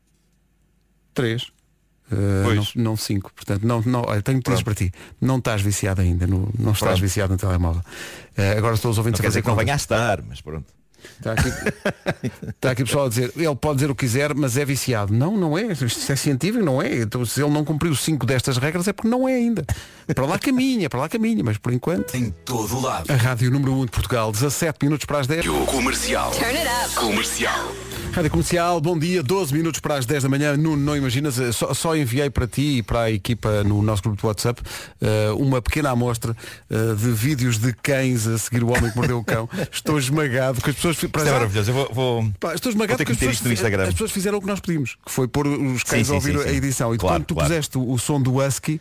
[1.14, 1.44] três.
[2.10, 4.90] Uh, não, não cinco, portanto, não, não, olha, tenho notícias para ti.
[5.20, 7.00] Não estás viciado ainda, no, não estás Pronto.
[7.02, 7.82] viciado no telemóvel.
[7.82, 10.22] Uh, agora estou os ouvintes Não quer a dizer fazer que não venha a estar,
[10.22, 10.66] mas pronto.
[11.18, 11.48] Está aqui,
[12.48, 15.12] está aqui o pessoal a dizer, ele pode dizer o que quiser, mas é viciado.
[15.12, 15.72] Não, não é.
[15.72, 17.00] Isto é científico, não é.
[17.00, 19.64] Então, se ele não cumpriu cinco destas regras é porque não é ainda.
[20.14, 22.14] Para lá caminha, para lá caminha, mas por enquanto.
[22.14, 23.10] Em todo lado.
[23.10, 25.46] A Rádio número 1 de Portugal, 17 minutos para as 10.
[25.66, 26.30] Comercial.
[26.30, 26.94] Turn it up.
[26.94, 27.74] Comercial.
[28.12, 30.56] Rádio Comercial, bom dia, 12 minutos para as 10 da manhã.
[30.56, 34.02] Nuno, não imaginas, eh, só, só enviei para ti e para a equipa no nosso
[34.02, 34.62] grupo de WhatsApp
[35.00, 36.36] eh, uma pequena amostra
[36.70, 39.48] eh, de vídeos de cães a seguir o homem que mordeu o cão.
[39.70, 40.87] Estou esmagado, que as pessoas.
[40.96, 41.70] Para Isto é já- maravilhoso.
[41.70, 44.40] Eu vou, vou, Pá, estou vou esmagado ter que as pessoas, as pessoas fizeram o
[44.40, 46.56] que nós pedimos, que foi pôr os cães a ouvir sim, a sim.
[46.56, 46.94] edição.
[46.94, 47.48] E Claro, quando tu claro.
[47.48, 48.80] puseste o, o som do Husky,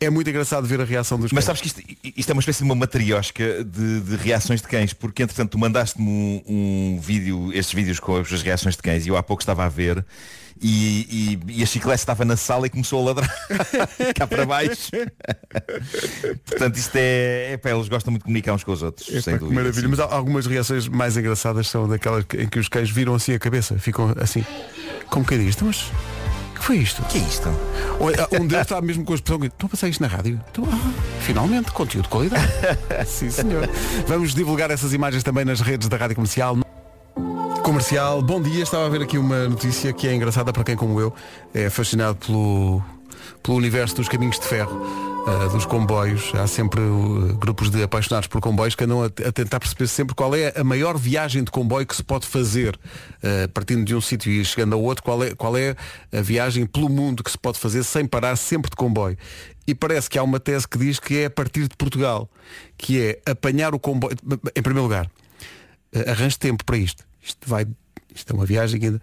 [0.00, 1.58] é muito engraçado ver a reação dos Mas cães.
[1.58, 4.92] sabes que isto, isto é uma espécie de uma matriosca de, de reações de cães,
[4.94, 6.42] porque entretanto tu mandaste-me um,
[6.96, 9.68] um vídeo, estes vídeos com as reações de cães, e eu há pouco estava a
[9.68, 10.04] ver,
[10.62, 13.34] e, e, e a chiclete estava na sala e começou a ladrar
[14.16, 14.90] cá para baixo.
[16.46, 19.08] Portanto, isto é, é pá, eles gostam muito de comunicar uns com os outros.
[19.08, 19.54] Epá, sem dúvida.
[19.60, 19.82] maravilha.
[19.82, 19.88] sim.
[19.88, 23.38] Mas algumas reações mais engraçadas são daquelas que- em que os cães viram assim a
[23.38, 24.44] cabeça, ficam assim,
[25.08, 26.19] como quem diz, "Então, mas o
[26.60, 27.02] que foi isto?
[27.04, 27.48] que é isto?
[28.38, 30.40] Um deles está mesmo com a expressão, estão a passar isto na rádio?
[30.50, 32.46] Então, ah, finalmente, conteúdo de qualidade.
[33.06, 33.68] Sim, senhor.
[34.06, 36.58] Vamos divulgar essas imagens também nas redes da Rádio Comercial.
[37.62, 38.62] Comercial, bom dia.
[38.62, 41.14] Estava a ver aqui uma notícia que é engraçada para quem como eu
[41.54, 42.82] é fascinado pelo,
[43.42, 46.34] pelo universo dos caminhos de ferro, ah, dos comboios.
[46.34, 50.12] Há sempre uh, grupos de apaixonados por comboios que andam a, a tentar perceber sempre
[50.12, 52.78] qual é a maior viagem de comboio que se pode fazer,
[53.22, 55.76] ah, partindo de um sítio e chegando ao outro, qual é, qual é
[56.12, 59.16] a viagem pelo mundo que se pode fazer sem parar sempre de comboio.
[59.66, 62.28] E parece que há uma tese que diz que é a partir de Portugal,
[62.76, 64.16] que é apanhar o comboio.
[64.56, 67.04] Em primeiro lugar, uh, arranje tempo para isto.
[67.22, 67.66] Isto vai,
[68.12, 69.00] isto é uma viagem ainda,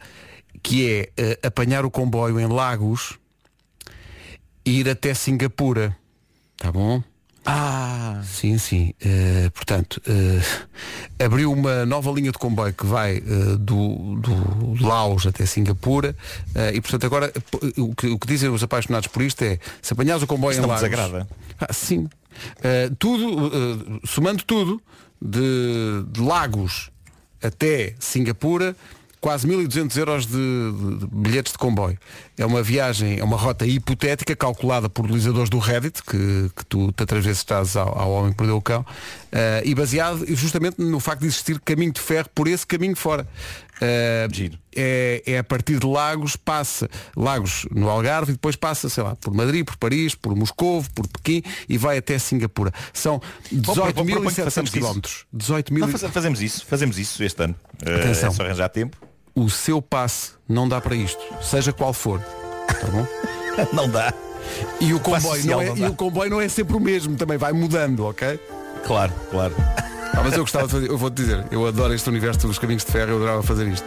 [0.62, 3.18] que é uh, apanhar o comboio em Lagos
[4.66, 5.96] e ir até Singapura.
[6.58, 7.02] Tá bom?
[7.46, 8.94] Ah, sim, sim.
[9.02, 15.26] Uh, portanto, uh, abriu uma nova linha de comboio que vai uh, do, do Laos
[15.26, 16.14] até Singapura
[16.74, 17.32] e, portanto, agora
[17.78, 20.66] o que, o que dizem os apaixonados por isto é se apanhares o comboio Isto
[20.66, 20.84] em Lagos.
[20.84, 21.28] desagrada.
[21.60, 22.10] Ah, sim.
[23.00, 24.82] Tudo, somando tudo,
[25.22, 26.92] de, de Lagos
[27.42, 28.76] até Singapura,
[29.20, 31.98] quase 1200 euros de, de- de bilhetes de comboio.
[32.38, 36.92] É uma viagem, é uma rota hipotética calculada por utilizadores do Reddit, que, que tu
[36.92, 38.86] tantas vezes estás ao, ao homem que perdeu o cão, uh,
[39.66, 43.28] e baseado justamente no facto de existir caminho de ferro por esse caminho fora.
[43.78, 49.04] Uh, é, é a partir de Lagos, passa Lagos no Algarve e depois passa, sei
[49.04, 52.72] lá, por Madrid, por Paris, por Moscou, por Pequim e vai até Singapura.
[52.94, 53.22] São
[53.52, 54.78] Bom, propõe que 18.700 façamos isso.
[54.80, 55.26] quilómetros.
[55.34, 57.56] 18 mil Não, faz- fazemos isso, fazemos isso este ano.
[57.86, 58.30] Eh, Atenção.
[58.30, 58.98] É só arranjar tempo.
[59.36, 62.20] O seu passe não dá para isto, seja qual for.
[62.20, 63.06] Tá bom?
[63.74, 64.14] não dá.
[64.80, 67.16] E o comboio, social não é, não e o comboio não é sempre o mesmo,
[67.16, 68.40] também vai mudando, ok?
[68.86, 69.56] Claro, claro.
[70.18, 72.84] Ah, mas eu gostava de fazer, eu vou-te dizer, eu adoro este universo dos caminhos
[72.84, 73.86] de ferro, eu adorava fazer isto.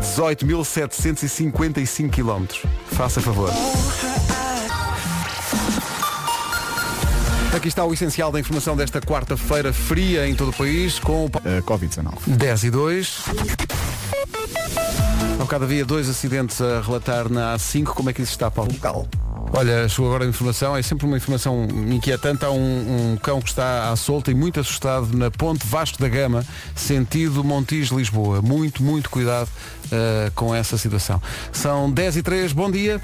[0.00, 2.62] 18.755 quilómetros.
[2.86, 3.50] Faça favor.
[7.54, 11.30] Aqui está o essencial da informação desta quarta-feira fria em todo o país com o
[11.30, 12.14] Covid-19.
[12.26, 13.24] 10 e 2.
[15.38, 17.88] Ao cada havia dois acidentes a relatar na A5.
[17.88, 18.72] Como é que isso está, Paulo?
[18.80, 19.06] Cal.
[19.54, 22.42] Olha, chegou agora a informação, é sempre uma informação inquietante.
[22.42, 26.08] Há um, um cão que está à solta e muito assustado na ponte Vasco da
[26.08, 26.42] Gama,
[26.74, 28.40] sentido Montijo, Lisboa.
[28.40, 29.50] Muito, muito cuidado
[29.92, 31.20] eh, com essa situação.
[31.52, 33.00] São 10 e 3, bom dia.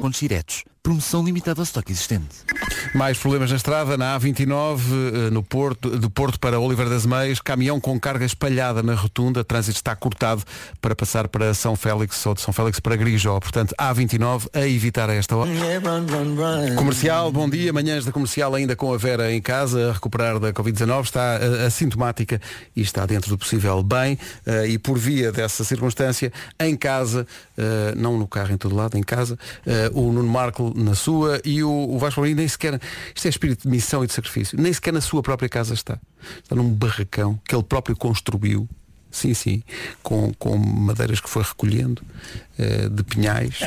[0.00, 0.64] Pontos diretos.
[0.86, 2.28] Promoção limitada ao estoque existente.
[2.94, 7.40] Mais problemas na estrada, na A29, eh, no Porto, de Porto para Oliver das Meias,
[7.40, 10.44] caminhão com carga espalhada na rotunda, trânsito está cortado
[10.80, 13.40] para passar para São Félix ou de São Félix para Grijó.
[13.40, 15.50] Portanto, A29 a evitar a esta hora.
[16.76, 17.72] Comercial, bom dia.
[17.72, 21.66] Manhãs da comercial ainda com a Vera em casa, a recuperar da Covid-19, está eh,
[21.66, 22.40] assintomática
[22.76, 24.16] e está dentro do possível bem.
[24.46, 27.26] eh, e por via dessa circunstância, em casa,
[27.96, 29.38] não no carro em todo lado, em casa,
[29.92, 32.80] o Nuno Marco na sua e o, o Vasco Palmeirinho nem sequer,
[33.14, 35.98] isto é espírito de missão e de sacrifício, nem sequer na sua própria casa está.
[36.42, 38.68] Está num barracão que ele próprio construiu.
[39.10, 39.62] Sim, sim,
[40.02, 42.02] com, com madeiras que foi recolhendo,
[42.58, 43.60] eh, de pinhais.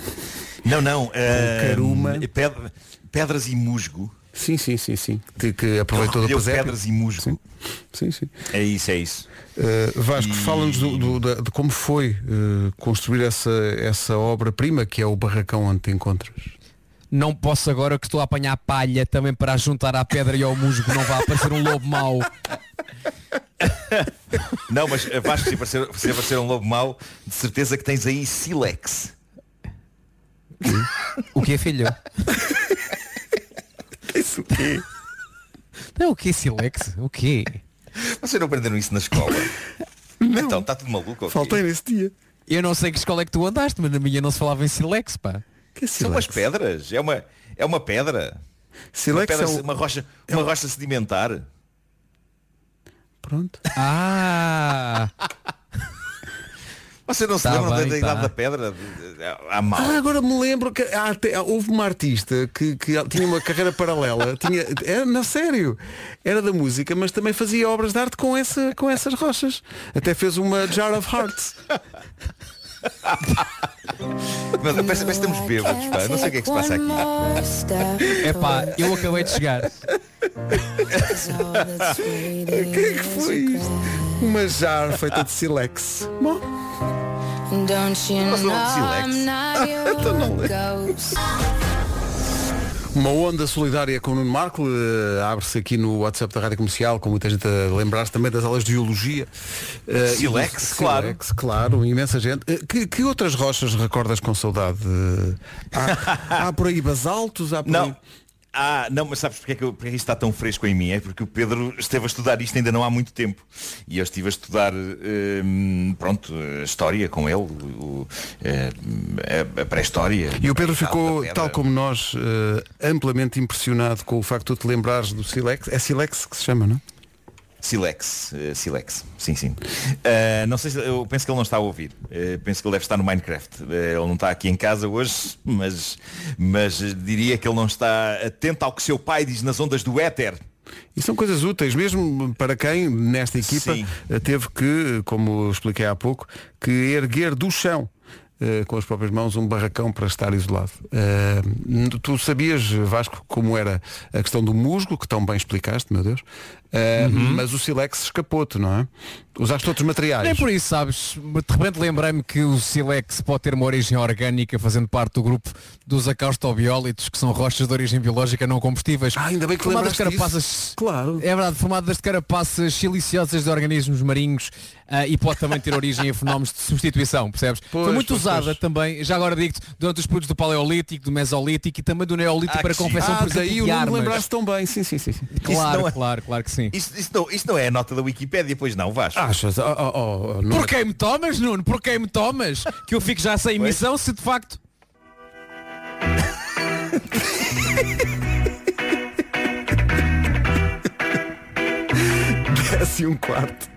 [0.64, 1.10] Não, não.
[1.14, 2.18] eh, caruma.
[2.32, 2.72] ped-
[3.10, 4.14] pedras e musgo.
[4.32, 5.20] Sim, sim, sim, sim.
[5.36, 6.64] De que aproveitou da presépio.
[6.64, 7.38] pedras e musgo.
[7.92, 8.28] Sim, sim.
[8.52, 9.28] É isso, é isso.
[9.56, 15.06] Uh, Vasco, fala-nos do- da- de como foi uh, construir essa, essa obra-prima que é
[15.06, 16.32] o barracão onde te encontras.
[17.10, 20.56] Não posso agora que estou a apanhar palha também para juntar à pedra e ao
[20.56, 22.18] musgo, não vai aparecer um lobo mau.
[24.70, 28.06] Não, mas eh, Vasco, se aparecer, se aparecer um lobo mau, de certeza que tens
[28.06, 29.12] aí Silex.
[31.34, 31.86] O que é filho?
[34.14, 34.82] Isso o quê?
[35.98, 36.94] Não, o que é Silex?
[36.98, 37.44] O quê?
[38.20, 39.34] Vocês não aprenderam isso na escola?
[40.20, 41.28] Então, está tudo maluco.
[41.30, 42.12] Faltei nesse dia.
[42.46, 44.64] Eu não sei que escola é que tu andaste, mas na minha não se falava
[44.64, 45.42] em Silex, pá.
[45.74, 46.92] Que é São umas pedras.
[46.92, 47.24] É uma,
[47.56, 48.38] é uma pedra.
[48.70, 51.42] Uma, Silex pedra, é o- uma rocha, uma rocha sedimentar.
[53.20, 53.60] Pronto.
[53.76, 55.08] Ah!
[57.06, 57.98] Vocês não se Tá lembram da- bem, da, tá.
[57.98, 58.74] idade da pedra?
[59.50, 59.80] Há mal.
[59.80, 63.72] Ah, agora me lembro que há até- houve uma artista que, que tinha uma carreira
[63.72, 65.76] paralela, tinha, era, na sério,
[66.24, 69.62] era da música, mas também fazia obras de arte com, essa, com essas rochas.
[69.94, 71.54] Até fez uma Jar of Hearts.
[74.60, 76.08] Mas parece, parece que estamos bêbados, pá.
[76.08, 76.82] Não sei o que é que se passa aqui.
[78.26, 79.62] É pá, eu acabei de chegar.
[79.66, 79.70] O
[82.72, 84.11] que é que foi isto?
[84.22, 86.08] Uma jar feita de silex.
[86.22, 86.40] Bom,
[87.90, 89.16] de Silex?
[89.98, 90.96] então não lembro.
[92.94, 97.00] Uma onda solidária com o Nuno Marco eh, abre-se aqui no WhatsApp da Rádio Comercial,
[97.00, 99.26] com muita gente a lembrar-se também das aulas de biologia.
[99.88, 101.06] Eh, Silex, e claro.
[101.06, 102.42] Silex, claro, imensa gente.
[102.46, 104.78] Eh, que, que outras rochas recordas com saudade?
[105.72, 107.94] Há, há por aí basaltos, há por aí...
[108.54, 110.66] Ah, não, mas sabes porque é, que, eu- porque é que isto está tão fresco
[110.66, 110.90] em mim?
[110.90, 113.42] É porque o Pedro esteve a estudar isto ainda não há muito tempo.
[113.88, 118.06] E eu estive a estudar, hum, pronto, a história com ele, o-
[118.44, 118.70] eh,
[119.56, 120.30] a, a pré-história.
[120.42, 122.12] E o Pedro ficou, tal como nós,
[122.80, 125.68] eh, amplamente impressionado com o facto de te lembrares do Silex.
[125.68, 126.80] É Silex que se chama, não?
[127.62, 129.54] Silex, eh, Silex, sim, sim.
[130.02, 131.92] Eh, não sei se, eu penso que ele não está a ouvir.
[132.10, 133.62] Eh, penso que ele deve estar no Minecraft.
[133.62, 135.96] Ele não está aqui em casa hoje, mas,
[136.36, 140.00] mas diria que ele não está atento ao que seu pai diz nas ondas do
[140.00, 140.34] éter.
[140.96, 143.86] E são coisas úteis, mesmo para quem, nesta equipa, Sim.
[144.24, 146.26] teve que, como expliquei há pouco,
[146.60, 147.88] que erguer do chão
[148.66, 150.70] com as próprias mãos um barracão para estar isolado.
[150.90, 151.42] Eh,
[152.02, 153.80] tu sabias, Vasco, como era
[154.12, 156.22] a questão do musgo, que tão bem explicaste, meu Deus,
[156.72, 158.88] Eh, mas o Silex escapou-te, não é?
[159.38, 160.24] Usaste outros materiais.
[160.24, 161.14] Nem por isso, sabes?
[161.16, 165.50] De repente lembrei-me que o Silex pode ter uma origem orgânica, fazendo parte do grupo
[165.86, 169.14] dos acaustobiólitos, que são rochas de origem biológica não combustíveis.
[169.16, 170.72] Ah, ainda bem que formadas de carapaças.
[170.76, 171.18] Claro.
[171.22, 174.50] É verdade, formadas de carapaças siliciosas de organismos marinhos
[174.86, 177.60] ah, e pode também ter origem em fenómenos de substituição, percebes?
[177.70, 178.58] Pois, Foi muito pois, usada pois.
[178.58, 182.58] também, já agora digo-te, durante os períodos do Paleolítico, do Mesolítico e também do Neolítico
[182.58, 183.94] Ah, para confecção, Ah, por exemplo, daí de armas.
[183.98, 185.12] lembraste tão bem, sim, sim, sim.
[185.12, 185.26] sim.
[185.42, 186.61] Claro, é- claro, claro que sim.
[186.72, 189.18] Isto, isto não, isto não é a nota da Wikipédia, pois não, Vasco.
[189.20, 189.58] Achas?
[189.58, 189.92] Oh, oh,
[190.38, 191.62] oh, não- Por quem me tomas, Nuno?
[191.64, 192.64] Por quem me tomas?
[192.86, 194.58] Que eu fico já sem emissão se de facto.
[202.70, 203.68] Desce um quarto.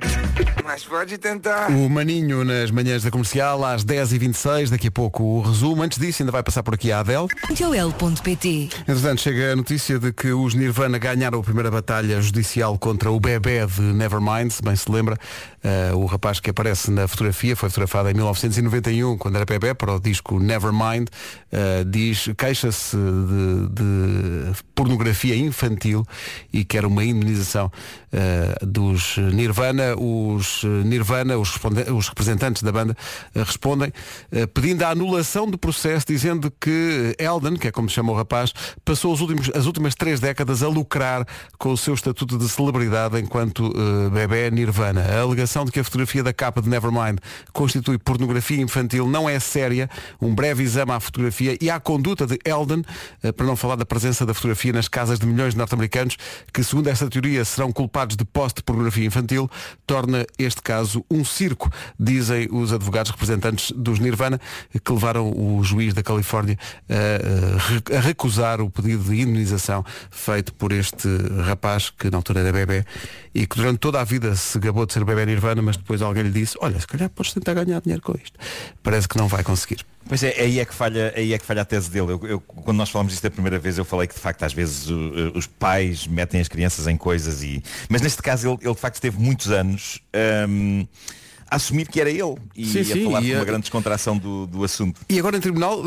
[0.64, 1.70] Mas pode tentar.
[1.70, 5.84] O Maninho nas manhãs da comercial às 10h26, daqui a pouco o resumo.
[5.84, 7.28] Antes disso, ainda vai passar por aqui a Adele.
[7.56, 13.12] Joel.pt Entretanto, chega a notícia de que os Nirvana ganharam a primeira batalha judicial contra
[13.12, 15.18] o bebê de Nevermind, se bem se lembra.
[15.64, 19.94] eh, o rapaz que aparece na fotografia foi fotografado em 1991, quando era bebê, para
[19.94, 21.08] o disco Nevermind.
[21.52, 26.04] eh, diz, queixa-se de, de pornografia infantil
[26.52, 27.72] e quer uma indemnização
[28.12, 29.96] eh, dos Nirvana.
[30.34, 31.54] Os Nirvana, os,
[31.96, 32.96] os representantes da banda,
[33.34, 33.92] eh, respondem
[34.32, 38.16] eh, pedindo a anulação do processo, dizendo que Eldon, que é como se chama o
[38.16, 38.54] rapaz,
[38.84, 41.26] passou os últimos- as últimas três décadas a lucrar
[41.58, 45.02] com o seu estatuto de celebridade enquanto eh, bebê Nirvana.
[45.02, 47.18] A alegação de que a fotografia da capa de Nevermind
[47.54, 49.90] constitui pornografia infantil não é séria.
[50.22, 52.82] Um breve exame à fotografia e à conduta de Eldon,
[53.24, 56.18] eh, para não falar da presença da fotografia nas casas de milhões de norte-americanos,
[56.54, 59.50] que segundo esta teoria serão culpados de posse de pornografia infantil,
[59.86, 64.40] torna este caso um circo, dizem os advogados representantes dos Nirvana,
[64.84, 66.58] que levaram o juiz da Califórnia
[66.90, 71.08] a, a recusar o pedido de indemnização feito por este
[71.46, 72.86] rapaz, que na altura era bebê,
[73.34, 76.24] e que durante toda a vida se gabou de ser bebê Nirvana, mas depois alguém
[76.24, 78.38] lhe disse, olha, se calhar podes tentar ganhar dinheiro com isto.
[78.84, 79.86] Parece que não vai conseguir.
[80.08, 82.12] Pois é, aí é que falha, aí é que falha a tese dele.
[82.12, 84.54] Eu, eu- quando nós falamos disto a primeira vez, eu falei que de facto às
[84.54, 87.64] vezes o- os pais metem as crianças em coisas e.
[87.90, 90.00] Mas neste caso ele, ele de facto esteve muitos anos
[90.48, 90.86] hum,
[91.50, 94.18] a assumir que era ele e Sim, a sim, falar com a- uma grande descontração
[94.18, 95.02] do, do assunto.
[95.10, 95.82] E agora em tribunal,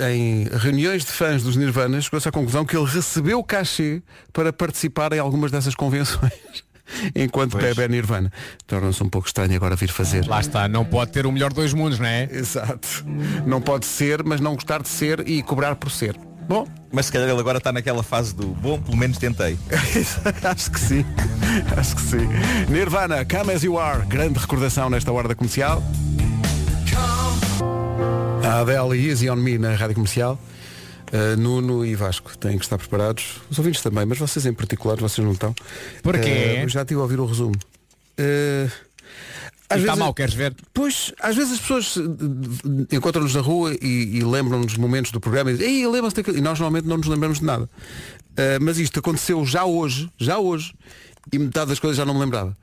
[0.00, 4.02] eh, em reuniões de fãs dos Nirvana, chegou-se à conclusão que ele recebeu cachê
[4.32, 6.32] para participar em algumas dessas convenções.
[7.14, 7.64] Enquanto Pois.
[7.64, 8.32] bebê Nirvana.
[8.66, 10.26] Torna-se um pouco estranho agora vir fazer.
[10.26, 12.28] Lá está, não pode ter o melhor dos mundos, não é?
[12.30, 13.04] Exato.
[13.46, 16.16] Não pode ser, mas não gostar de ser e cobrar por ser.
[16.48, 16.66] Bom.
[16.92, 19.56] Mas se calhar ele agora está naquela fase do bom, pelo menos tentei.
[20.44, 21.04] Acho que sim.
[21.76, 22.28] Acho que sim.
[22.68, 24.04] Nirvana, Come As You Are.
[24.06, 25.82] Grande recordação nesta hora da comercial.
[28.44, 30.38] A Adele e Easy On Me na rádio comercial.
[31.12, 33.40] Uh, Nuno e Vasco têm que estar preparados.
[33.50, 35.54] Os ouvintes também, mas vocês em particular, vocês não estão.
[36.02, 36.62] Porquê?
[36.64, 37.54] Uh, já estive a ouvir o resumo.
[38.18, 38.70] Uh,
[39.74, 40.54] E está mal, queres ver?
[40.72, 45.50] Pois, às vezes as pessoas eh, encontram-nos na rua e, e lembram-nos momentos do programa
[45.50, 46.36] e dizem, Ei, lembra-se daquilo.
[46.36, 47.64] E nós normalmente não nos lembramos de nada.
[47.64, 50.74] Uh, mas isto aconteceu já hoje, já hoje,
[51.32, 52.56] e metade das coisas já não me lembrava.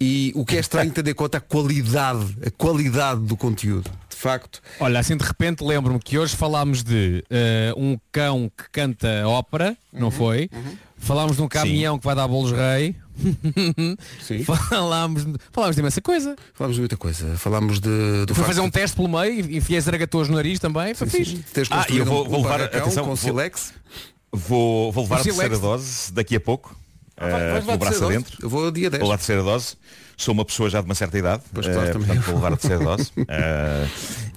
[0.00, 3.90] E o que é estranho ter em conta a qualidade, a qualidade do conteúdo.
[4.16, 4.62] De facto.
[4.80, 9.76] Olha, assim de repente lembro-me que hoje falámos de eh, um cão que canta ópera,
[9.92, 10.48] não foi?
[10.96, 12.96] Falámos de um caminhão que vai dar bolos rei.
[14.22, 14.42] Sim.
[14.70, 16.34] falámos, de- falámos de imensa coisa.
[16.54, 17.36] Falámos de muita coisa.
[17.36, 20.94] Falámos de, do Fui fazer um teste pelo meio e enfiei zaragatoas no nariz também.
[20.94, 21.36] Foi Sim, fixe.
[21.36, 21.62] sim.
[21.70, 23.74] Ah, e eu vou, um- vou um levar, barracão atenção, com vou- silex.
[24.32, 26.74] Vou, vou levar O a terceira dose daqui a pouco.
[27.18, 28.38] Ah, vai- a braço adentro.
[28.42, 29.00] Eu vou dia 10.
[29.00, 29.76] Vou lá a terceira dose.
[30.16, 31.42] Sou uma pessoa já de uma certa idade.
[31.52, 33.10] Pois claro, também portanto, vou levar a terceira dose.
[33.28, 33.88] Eh,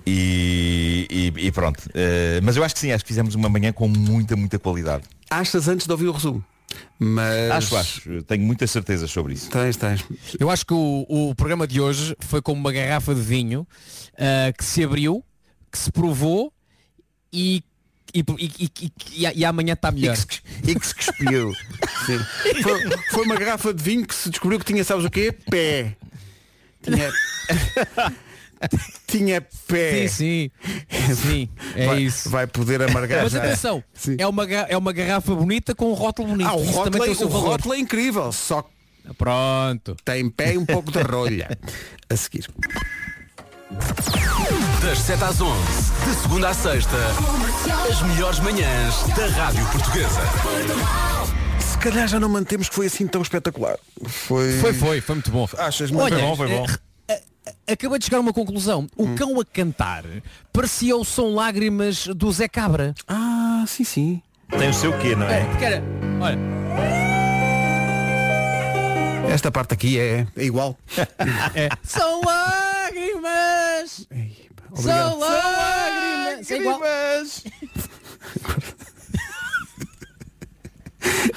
[0.06, 1.08] e,
[1.38, 1.84] e- e pronto.
[1.94, 5.04] Eh, mas eu acho que sim, acho que fizemos uma manhã com muita, muita qualidade.
[5.30, 6.44] Achas antes de ouvir o resumo?
[7.00, 7.52] Mas...
[7.52, 8.24] Acho, acho.
[8.24, 9.50] Tenho muitas certezas sobre isso.
[9.50, 10.04] Tens, tens.
[10.40, 13.68] Eu acho que o, o programa de hoje foi como uma garrafa de vinho
[14.18, 15.24] ah, que se abriu,
[15.72, 16.52] que se provou
[17.32, 17.64] e,
[18.14, 20.16] e, e, e- e- e amanhã está melhor.
[20.68, 21.54] E que se cuspiu.
[22.64, 22.80] Foi,
[23.12, 25.32] foi uma garrafa de vinho que se descobriu que tinha, sabes o quê?
[25.50, 25.96] Pé.
[26.82, 27.12] Tinha.
[29.08, 30.08] tinha pé.
[30.08, 30.50] Sim,
[30.90, 31.14] sim.
[31.16, 32.30] Sim, é vai, isso.
[32.30, 33.40] Vai poder amargar Mas já.
[33.44, 34.16] atenção, Sim.
[34.18, 36.48] é uma, é uma garrafa bonita com um rótulo bonito.
[36.48, 38.70] Ah, o rótulo, é, o rótulo é incrível, só que
[39.18, 39.96] Pronto.
[40.04, 41.58] tem pé e um pouco de rolha.
[42.10, 42.48] A seguir.
[44.90, 45.54] Das 7 às 11,
[46.04, 46.98] de segunda à sexta,
[47.88, 50.20] as melhores manhãs da Rádio Portuguesa.
[51.60, 53.78] Se calhar já não mantemos que foi assim tão espetacular.
[54.08, 54.60] Foi.
[54.60, 55.48] Foi, foi, foi muito bom.
[55.60, 56.66] Achas Olha, muito bom, foi bom.
[57.08, 58.88] eh, eh, Acabei de chegar a uma conclusão.
[58.98, 59.14] O Hum.
[59.16, 60.06] cão a cantar
[60.52, 62.96] parecia o som lágrimas do Zé Cabra.
[63.08, 64.24] Ah, sim, sim.
[64.58, 65.42] Tem o seu quê, não é?
[65.42, 65.84] É, porque era,
[66.20, 66.40] olha,
[69.32, 70.76] Esta parte aqui é, é igual.
[71.54, 71.70] é.
[71.84, 74.08] São lágrimas!
[74.72, 75.10] Obrigado.
[75.12, 76.52] São lágrimas!
[76.52, 76.82] É igual.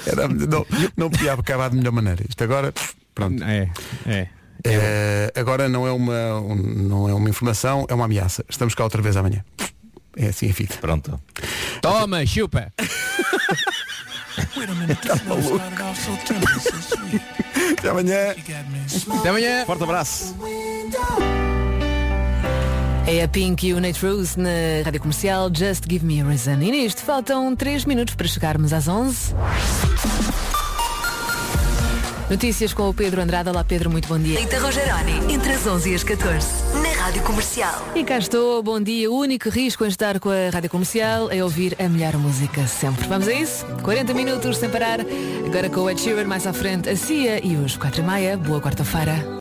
[0.05, 0.65] Era, não,
[0.97, 2.23] não podia acabar de melhor maneira.
[2.27, 2.73] Isto agora,
[3.15, 3.43] pronto.
[3.43, 3.69] É,
[4.05, 4.27] é.
[4.65, 8.45] Eh, agora não é, uma, um- não é uma informação, é uma ameaça.
[8.49, 9.43] Estamos cá outra vez amanhã.
[10.15, 10.75] É assim a vida.
[10.79, 11.19] Pronto.
[11.81, 12.71] Toma, chupa!
[17.77, 18.35] Até amanhã.
[19.19, 19.65] Até amanhã!
[19.65, 20.35] Forte abraço.
[23.05, 24.49] É a Pink e o Nate Rose na
[24.85, 26.53] Rádio Comercial Just Give Me a Reason.
[26.53, 29.35] E nisto faltam 3 minutos para chegarmos às 11.
[32.29, 33.49] Notícias com o Pedro Andrade.
[33.49, 34.39] Olá Pedro, muito bom dia.
[34.39, 36.47] Rita Rogeroni, entre as 11 e as 14,
[36.81, 37.89] na Rádio Comercial.
[37.93, 39.11] E cá estou, bom dia.
[39.11, 43.05] O único risco em estar com a Rádio Comercial é ouvir a melhor música sempre.
[43.07, 43.65] Vamos a isso?
[43.83, 44.99] 40 minutos sem parar.
[45.45, 48.37] Agora com o Ed Sheeran mais à frente, a Cia e os 4 e meia.
[48.37, 49.23] Boa quarta-feira.